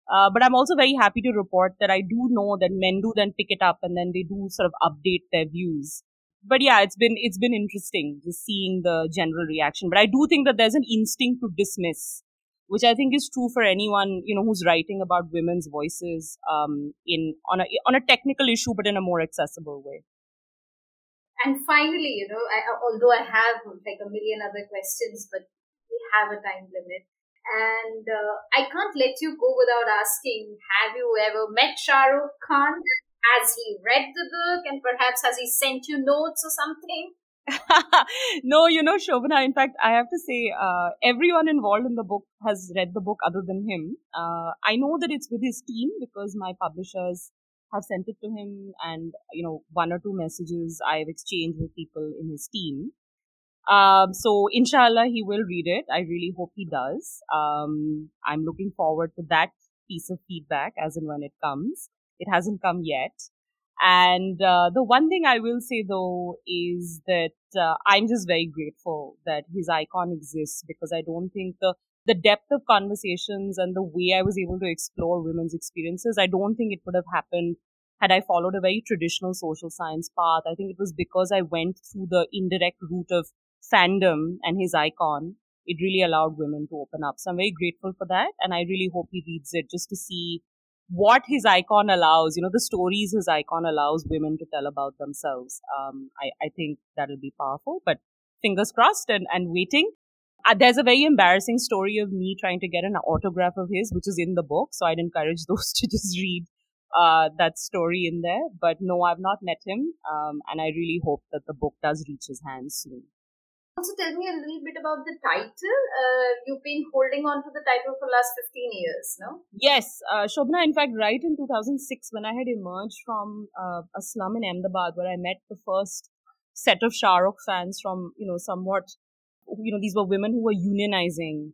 Uh, 0.10 0.30
but 0.32 0.42
I'm 0.42 0.56
also 0.56 0.74
very 0.76 0.94
happy 0.94 1.22
to 1.22 1.32
report 1.32 1.74
that 1.82 1.92
I 1.92 2.00
do 2.00 2.30
know 2.32 2.58
that 2.62 2.70
men 2.72 3.02
do 3.02 3.12
then 3.14 3.34
pick 3.38 3.48
it 3.50 3.62
up 3.62 3.80
and 3.84 3.98
then 3.98 4.12
they 4.14 4.24
do 4.24 4.48
sort 4.50 4.68
of 4.68 4.72
update 4.82 5.24
their 5.34 5.46
views. 5.46 6.02
But 6.44 6.62
yeah, 6.62 6.82
it's 6.82 6.96
been 6.96 7.16
it's 7.18 7.38
been 7.38 7.54
interesting 7.54 8.22
just 8.24 8.46
seeing 8.46 8.82
the 8.84 9.10
general 9.14 9.46
reaction. 9.46 9.90
But 9.90 10.00
I 10.00 10.06
do 10.06 10.28
think 10.30 10.48
that 10.48 10.58
there's 10.58 10.76
an 10.76 10.84
instinct 10.90 11.42
to 11.42 11.50
dismiss 11.56 12.24
which 12.68 12.84
I 12.84 12.94
think 12.94 13.16
is 13.16 13.30
true 13.34 13.50
for 13.54 13.64
anyone 13.64 14.22
you 14.26 14.36
know 14.36 14.44
who's 14.44 14.64
writing 14.66 15.00
about 15.02 15.32
women's 15.32 15.68
voices 15.68 16.38
um, 16.52 16.94
in 17.06 17.36
on 17.50 17.62
a 17.62 17.66
on 17.88 17.96
a 17.96 18.04
technical 18.04 18.48
issue, 18.48 18.76
but 18.76 18.88
in 18.88 18.98
a 18.98 19.02
more 19.02 19.22
accessible 19.22 19.82
way. 19.84 20.04
And 21.46 21.64
finally, 21.66 22.18
you 22.18 22.28
know, 22.28 22.42
I, 22.50 22.66
although 22.82 23.14
I 23.14 23.22
have 23.22 23.62
like 23.86 24.02
a 24.02 24.10
million 24.10 24.42
other 24.42 24.66
questions, 24.68 25.30
but 25.32 25.46
we 25.90 25.98
have 26.14 26.34
a 26.34 26.42
time 26.42 26.68
limit, 26.74 27.06
and 27.46 28.04
uh, 28.04 28.34
I 28.52 28.68
can't 28.68 28.96
let 28.98 29.22
you 29.22 29.38
go 29.40 29.56
without 29.56 29.88
asking: 29.88 30.58
Have 30.84 30.96
you 30.96 31.08
ever 31.24 31.48
met 31.50 31.80
Shah 31.80 32.12
Rukh 32.12 32.36
Khan? 32.44 32.84
Has 33.28 33.56
he 33.56 33.78
read 33.84 34.14
the 34.16 34.30
book, 34.30 34.66
and 34.66 34.82
perhaps 34.82 35.22
has 35.24 35.38
he 35.38 35.48
sent 35.48 35.88
you 35.88 35.98
notes 35.98 36.44
or 36.46 36.52
something? 36.52 37.14
no, 38.44 38.68
you 38.68 38.84
know, 38.84 38.98
Sobhana, 38.98 39.44
in 39.44 39.54
fact, 39.54 39.76
I 39.82 39.92
have 39.92 40.10
to 40.10 40.20
say, 40.20 40.54
uh, 40.60 40.90
everyone 41.04 41.48
involved 41.48 41.86
in 41.86 41.96
the 41.96 42.04
book 42.04 42.24
has 42.46 42.72
read 42.76 42.92
the 42.94 43.02
book 43.02 43.20
other 43.26 43.42
than 43.46 43.66
him. 43.70 43.98
Uh, 44.14 44.52
I 44.66 44.76
know 44.76 44.98
that 45.00 45.12
it's 45.12 45.30
with 45.32 45.42
his 45.42 45.64
team 45.66 45.92
because 46.00 46.36
my 46.38 46.54
publishers 46.62 47.32
have 47.74 47.84
sent 47.84 48.06
it 48.08 48.18
to 48.24 48.28
him 48.30 48.74
and, 48.84 49.14
you 49.32 49.44
know, 49.44 49.64
one 49.72 49.92
or 49.92 50.00
two 50.00 50.16
messages 50.16 50.82
I've 50.86 51.08
exchanged 51.08 51.58
with 51.60 51.76
people 51.76 52.12
in 52.20 52.30
his 52.30 52.50
team. 52.52 52.92
Um, 53.70 54.14
so 54.14 54.48
inshallah, 54.52 55.08
he 55.12 55.24
will 55.24 55.44
read 55.44 55.68
it. 55.68 55.86
I 55.92 56.00
really 56.00 56.34
hope 56.36 56.52
he 56.56 56.66
does. 56.66 57.20
Um, 57.34 58.10
I'm 58.26 58.44
looking 58.44 58.72
forward 58.76 59.12
to 59.18 59.24
that 59.30 59.50
piece 59.90 60.10
of 60.10 60.20
feedback 60.28 60.74
as 60.82 60.96
and 60.96 61.08
when 61.08 61.24
it 61.24 61.34
comes. 61.44 61.90
It 62.20 62.28
hasn't 62.32 62.62
come 62.62 62.82
yet. 62.84 63.14
And 63.80 64.42
uh, 64.42 64.72
the 64.74 64.84
one 64.84 65.08
thing 65.08 65.24
I 65.26 65.40
will 65.40 65.62
say 65.62 65.84
though 65.88 66.38
is 66.48 67.02
that 67.06 67.32
uh, 67.60 67.76
I'm 67.86 68.08
just 68.08 68.28
very 68.28 68.48
grateful 68.52 69.18
that 69.26 69.44
his 69.54 69.70
icon 69.70 70.12
exists 70.12 70.64
because 70.68 70.92
I 70.94 71.02
don't 71.02 71.30
think 71.30 71.58
the 71.62 71.76
the 72.06 72.16
depth 72.16 72.48
of 72.52 72.62
conversations 72.70 73.58
and 73.58 73.76
the 73.76 73.84
way 73.84 74.16
I 74.18 74.22
was 74.22 74.38
able 74.38 74.58
to 74.60 74.72
explore 74.72 75.22
women's 75.22 75.54
experiences, 75.54 76.16
I 76.18 76.26
don't 76.28 76.56
think 76.56 76.72
it 76.72 76.80
would 76.86 76.96
have 76.96 77.04
happened 77.14 77.58
had 78.02 78.12
I 78.12 78.22
followed 78.22 78.56
a 78.56 78.62
very 78.62 78.82
traditional 78.86 79.34
social 79.34 79.70
science 79.70 80.10
path. 80.18 80.44
I 80.50 80.56
think 80.56 80.72
it 80.72 80.80
was 80.80 80.94
because 80.94 81.32
I 81.34 81.42
went 81.42 81.80
through 81.92 82.08
the 82.10 82.28
indirect 82.32 82.78
route 82.82 83.12
of 83.12 83.28
fandom 83.74 84.38
and 84.44 84.60
his 84.60 84.74
icon. 84.74 85.36
It 85.66 85.78
really 85.82 86.02
allowed 86.02 86.38
women 86.38 86.68
to 86.70 86.78
open 86.78 87.04
up. 87.04 87.16
So 87.18 87.32
I'm 87.32 87.38
very 87.38 87.52
grateful 87.52 87.92
for 87.98 88.08
that. 88.08 88.32
And 88.40 88.54
I 88.54 88.62
really 88.62 88.90
hope 88.94 89.10
he 89.12 89.24
reads 89.28 89.50
it 89.54 89.70
just 89.70 89.90
to 89.90 89.96
see 89.96 90.42
what 90.90 91.24
his 91.28 91.46
icon 91.46 91.90
allows, 91.90 92.36
you 92.36 92.42
know, 92.42 92.50
the 92.52 92.60
stories 92.60 93.14
his 93.16 93.28
icon 93.28 93.66
allows 93.66 94.06
women 94.10 94.38
to 94.38 94.46
tell 94.54 94.66
about 94.66 94.98
themselves. 95.00 95.62
Um, 95.78 96.12
I, 96.22 96.46
I 96.46 96.50
think 96.56 96.80
that'll 96.96 97.18
be 97.18 97.34
powerful, 97.40 97.82
but 97.86 97.98
fingers 98.42 98.72
crossed 98.72 99.10
and, 99.10 99.28
and 99.34 99.50
waiting. 99.50 99.92
Uh, 100.46 100.54
there's 100.54 100.78
a 100.78 100.84
very 100.84 101.04
embarrassing 101.04 101.58
story 101.58 101.98
of 101.98 102.12
me 102.12 102.36
trying 102.40 102.60
to 102.62 102.68
get 102.68 102.86
an 102.86 102.96
autograph 102.96 103.54
of 103.58 103.70
his, 103.72 103.92
which 103.94 104.08
is 104.08 104.16
in 104.18 104.36
the 104.36 104.44
book. 104.44 104.70
So 104.72 104.86
I'd 104.86 105.00
encourage 105.00 105.46
those 105.48 105.74
to 105.74 105.88
just 105.88 106.18
read 106.18 106.46
uh, 106.98 107.30
that 107.38 107.58
story 107.58 108.06
in 108.10 108.22
there. 108.22 108.48
But 108.60 108.78
no, 108.80 109.02
I've 109.02 109.20
not 109.20 109.40
met 109.42 109.62
him. 109.66 109.94
Um, 110.10 110.40
and 110.50 110.62
I 110.62 110.68
really 110.68 111.02
hope 111.04 111.24
that 111.34 111.42
the 111.48 111.54
book 111.54 111.74
does 111.84 112.06
reach 112.08 112.26
his 112.28 112.42
hands 112.48 112.76
soon 112.76 113.04
also 113.78 113.94
tell 113.94 114.14
me 114.14 114.26
a 114.28 114.34
little 114.34 114.62
bit 114.66 114.74
about 114.80 115.06
the 115.06 115.16
title. 115.22 115.80
Uh, 116.02 116.30
you've 116.46 116.64
been 116.64 116.84
holding 116.92 117.24
on 117.26 117.44
to 117.46 117.50
the 117.54 117.62
title 117.62 117.94
for 118.02 118.10
the 118.10 118.16
last 118.18 118.34
15 118.50 118.74
years, 118.74 119.08
no? 119.22 119.46
Yes. 119.54 120.02
Uh, 120.12 120.26
Sobhana, 120.26 120.66
in 120.66 120.74
fact, 120.74 120.92
right 120.98 121.22
in 121.22 121.38
2006, 121.38 122.10
when 122.12 122.26
I 122.26 122.34
had 122.34 122.50
emerged 122.50 122.98
from 123.06 123.48
uh, 123.54 123.86
a 123.96 124.02
slum 124.02 124.36
in 124.36 124.44
Ahmedabad, 124.44 124.98
where 124.98 125.08
I 125.08 125.18
met 125.18 125.46
the 125.50 125.58
first 125.64 126.10
set 126.54 126.82
of 126.82 126.94
Shah 126.94 127.18
Rukh 127.18 127.38
fans 127.46 127.80
from, 127.82 128.14
you 128.18 128.26
know, 128.26 128.38
somewhat, 128.38 128.98
you 129.46 129.72
know, 129.72 129.80
these 129.80 129.94
were 129.96 130.06
women 130.06 130.34
who 130.34 130.42
were 130.42 130.58
unionizing. 130.58 131.54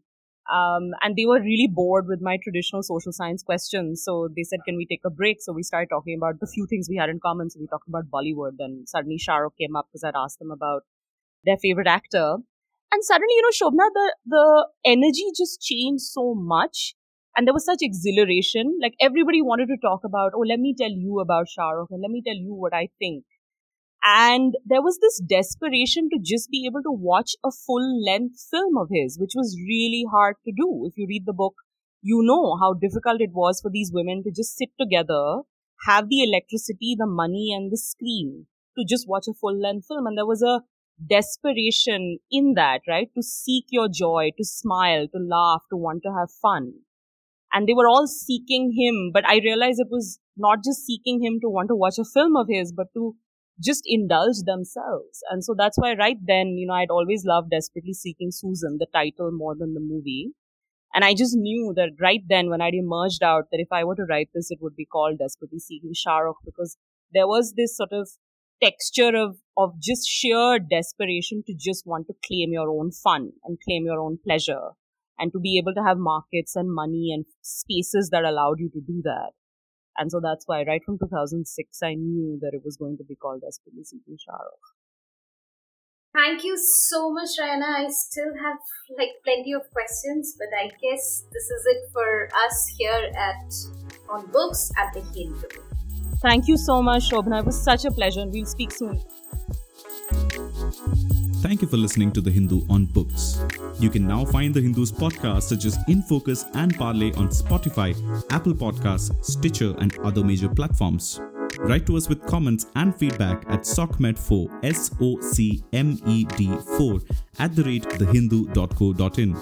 Um, 0.51 0.91
and 1.01 1.15
they 1.15 1.25
were 1.25 1.39
really 1.39 1.69
bored 1.71 2.07
with 2.07 2.19
my 2.21 2.37
traditional 2.41 2.83
social 2.83 3.13
science 3.13 3.43
questions. 3.43 4.03
So 4.03 4.27
they 4.35 4.43
said, 4.43 4.59
can 4.65 4.75
we 4.75 4.85
take 4.85 5.03
a 5.05 5.09
break? 5.09 5.41
So 5.41 5.53
we 5.53 5.63
started 5.63 5.87
talking 5.87 6.17
about 6.19 6.39
the 6.39 6.47
few 6.47 6.67
things 6.67 6.87
we 6.89 6.97
had 6.97 7.09
in 7.09 7.19
common. 7.19 7.49
So 7.49 7.59
we 7.59 7.67
talked 7.67 7.87
about 7.87 8.11
Bollywood 8.11 8.59
and 8.59 8.87
suddenly 8.87 9.17
Shah 9.17 9.37
Rukh 9.37 9.55
came 9.57 9.75
up 9.75 9.87
because 9.87 10.03
I'd 10.03 10.19
asked 10.19 10.39
them 10.39 10.51
about 10.51 10.83
their 11.45 11.57
favorite 11.57 11.87
actor. 11.87 12.37
And 12.91 13.03
suddenly, 13.03 13.33
you 13.35 13.41
know, 13.41 13.67
Shobna, 13.67 13.89
the, 13.93 14.15
the 14.25 14.67
energy 14.85 15.25
just 15.35 15.61
changed 15.61 16.03
so 16.03 16.35
much. 16.35 16.95
And 17.35 17.47
there 17.47 17.53
was 17.53 17.65
such 17.65 17.79
exhilaration. 17.81 18.77
Like 18.81 18.93
everybody 19.01 19.41
wanted 19.41 19.67
to 19.67 19.77
talk 19.81 20.01
about, 20.05 20.33
oh, 20.35 20.45
let 20.47 20.59
me 20.59 20.75
tell 20.77 20.91
you 20.91 21.19
about 21.19 21.49
Shah 21.49 21.71
Rukh 21.71 21.89
and 21.89 22.01
let 22.01 22.11
me 22.11 22.21
tell 22.25 22.35
you 22.35 22.53
what 22.53 22.73
I 22.73 22.89
think. 22.99 23.23
And 24.03 24.55
there 24.65 24.81
was 24.81 24.99
this 24.99 25.19
desperation 25.19 26.09
to 26.11 26.19
just 26.21 26.49
be 26.51 26.67
able 26.67 26.83
to 26.83 26.91
watch 26.91 27.31
a 27.43 27.49
full 27.51 28.05
length 28.05 28.35
film 28.51 28.77
of 28.77 28.89
his, 28.91 29.17
which 29.17 29.31
was 29.33 29.57
really 29.57 30.05
hard 30.11 30.35
to 30.45 30.51
do. 30.51 30.85
If 30.85 30.93
you 30.97 31.07
read 31.07 31.23
the 31.25 31.33
book, 31.33 31.55
you 32.01 32.21
know 32.21 32.57
how 32.59 32.73
difficult 32.73 33.21
it 33.21 33.31
was 33.31 33.61
for 33.61 33.71
these 33.71 33.91
women 33.93 34.21
to 34.23 34.31
just 34.31 34.57
sit 34.57 34.69
together, 34.77 35.41
have 35.87 36.09
the 36.09 36.21
electricity, 36.21 36.95
the 36.99 37.07
money, 37.07 37.53
and 37.55 37.71
the 37.71 37.77
screen 37.77 38.47
to 38.77 38.83
just 38.85 39.07
watch 39.07 39.25
a 39.29 39.33
full 39.33 39.57
length 39.57 39.87
film. 39.87 40.05
And 40.05 40.17
there 40.17 40.25
was 40.25 40.41
a 40.41 40.61
desperation 41.09 42.19
in 42.31 42.53
that, 42.55 42.81
right? 42.87 43.09
To 43.15 43.23
seek 43.23 43.65
your 43.69 43.87
joy, 43.87 44.31
to 44.37 44.43
smile, 44.43 45.07
to 45.07 45.19
laugh, 45.19 45.63
to 45.69 45.77
want 45.77 46.03
to 46.03 46.13
have 46.17 46.29
fun. 46.41 46.73
And 47.51 47.67
they 47.67 47.73
were 47.73 47.87
all 47.87 48.07
seeking 48.07 48.73
him, 48.75 49.11
but 49.13 49.25
I 49.27 49.37
realized 49.37 49.79
it 49.79 49.91
was 49.91 50.19
not 50.35 50.63
just 50.63 50.85
seeking 50.85 51.23
him 51.23 51.39
to 51.41 51.49
want 51.49 51.67
to 51.69 51.75
watch 51.75 51.99
a 51.99 52.05
film 52.05 52.35
of 52.35 52.47
his, 52.49 52.73
but 52.75 52.87
to 52.95 53.15
just 53.63 53.83
indulge 53.85 54.41
themselves. 54.45 55.21
And 55.29 55.43
so 55.43 55.53
that's 55.55 55.77
why 55.77 55.93
right 55.93 56.17
then, 56.25 56.57
you 56.57 56.65
know, 56.67 56.73
I'd 56.73 56.89
always 56.89 57.23
loved 57.25 57.51
Desperately 57.51 57.93
Seeking 57.93 58.31
Susan, 58.31 58.77
the 58.79 58.87
title 58.91 59.31
more 59.31 59.55
than 59.57 59.75
the 59.75 59.79
movie. 59.79 60.31
And 60.95 61.03
I 61.03 61.13
just 61.13 61.35
knew 61.35 61.73
that 61.75 61.91
right 61.99 62.21
then 62.27 62.49
when 62.49 62.61
I'd 62.61 62.73
emerged 62.73 63.23
out 63.23 63.45
that 63.51 63.59
if 63.59 63.67
I 63.71 63.83
were 63.83 63.95
to 63.95 64.05
write 64.09 64.29
this, 64.33 64.51
it 64.51 64.59
would 64.61 64.75
be 64.75 64.85
called 64.85 65.19
Desperately 65.19 65.59
Seeking 65.59 65.93
Shah 65.95 66.19
Rukh 66.19 66.37
because 66.45 66.77
there 67.13 67.27
was 67.27 67.53
this 67.55 67.75
sort 67.75 67.91
of 67.91 68.09
texture 68.61 69.15
of 69.15 69.37
of 69.57 69.79
just 69.79 70.07
sheer 70.07 70.59
desperation 70.59 71.43
to 71.45 71.53
just 71.53 71.85
want 71.85 72.07
to 72.07 72.13
claim 72.25 72.51
your 72.51 72.69
own 72.69 72.91
fun 72.91 73.31
and 73.43 73.59
claim 73.63 73.85
your 73.85 73.99
own 73.99 74.17
pleasure 74.23 74.71
and 75.19 75.31
to 75.31 75.39
be 75.39 75.57
able 75.57 75.73
to 75.73 75.83
have 75.83 75.97
markets 75.97 76.55
and 76.55 76.73
money 76.73 77.11
and 77.13 77.25
spaces 77.41 78.09
that 78.11 78.23
allowed 78.23 78.59
you 78.59 78.69
to 78.69 78.81
do 78.81 79.01
that. 79.03 79.31
And 79.97 80.11
so 80.11 80.19
that's 80.19 80.47
why 80.47 80.63
right 80.63 80.81
from 80.83 80.97
2006, 80.97 81.79
I 81.83 81.93
knew 81.93 82.39
that 82.41 82.51
it 82.53 82.61
was 82.65 82.77
going 82.77 82.97
to 82.97 83.03
be 83.03 83.15
called 83.15 83.41
Desperately 83.41 83.83
Seeking 83.83 84.17
Shahrukh. 84.17 84.73
Thank 86.15 86.43
you 86.43 86.57
so 86.89 87.11
much, 87.11 87.29
Rayana. 87.39 87.85
I 87.85 87.89
still 87.89 88.33
have 88.43 88.57
like 88.97 89.09
plenty 89.23 89.53
of 89.53 89.61
questions, 89.71 90.35
but 90.37 90.47
I 90.55 90.67
guess 90.67 91.23
this 91.31 91.43
is 91.43 91.65
it 91.65 91.89
for 91.91 92.29
us 92.45 92.75
here 92.77 93.11
at 93.15 93.53
on 94.09 94.27
books 94.27 94.71
at 94.77 94.93
the 94.93 95.01
Hindu. 95.01 95.47
Thank 96.21 96.47
you 96.47 96.55
so 96.55 96.81
much, 96.83 97.09
Sobhana. 97.09 97.39
It 97.39 97.45
was 97.45 97.59
such 97.59 97.85
a 97.85 97.91
pleasure. 97.91 98.25
We'll 98.27 98.45
speak 98.45 98.71
soon. 98.71 99.01
Thank 101.41 101.61
you 101.61 101.67
for 101.67 101.77
listening 101.77 102.11
to 102.13 102.21
The 102.21 102.31
Hindu 102.31 102.61
on 102.69 102.85
Books. 102.85 103.39
You 103.79 103.89
can 103.89 104.07
now 104.07 104.25
find 104.25 104.53
The 104.53 104.61
Hindu's 104.61 104.91
podcasts 104.91 105.43
such 105.43 105.65
as 105.65 105.77
In 105.87 106.01
Focus 106.01 106.45
and 106.53 106.75
Parley 106.77 107.13
on 107.13 107.27
Spotify, 107.29 107.93
Apple 108.31 108.53
Podcasts, 108.53 109.13
Stitcher, 109.23 109.75
and 109.79 109.97
other 109.99 110.23
major 110.23 110.49
platforms. 110.49 111.19
Write 111.59 111.85
to 111.87 111.97
us 111.97 112.09
with 112.09 112.25
comments 112.25 112.67
and 112.75 112.95
feedback 112.95 113.43
at 113.47 113.61
SOCMED4, 113.61 114.65
S 114.65 114.91
O 115.01 115.19
C 115.21 115.63
M 115.73 115.99
E 116.07 116.23
D 116.23 116.55
4, 116.77 116.99
at 117.39 117.55
the 117.55 117.63
rate 117.63 117.83
thehindu.co.in. 117.83 119.35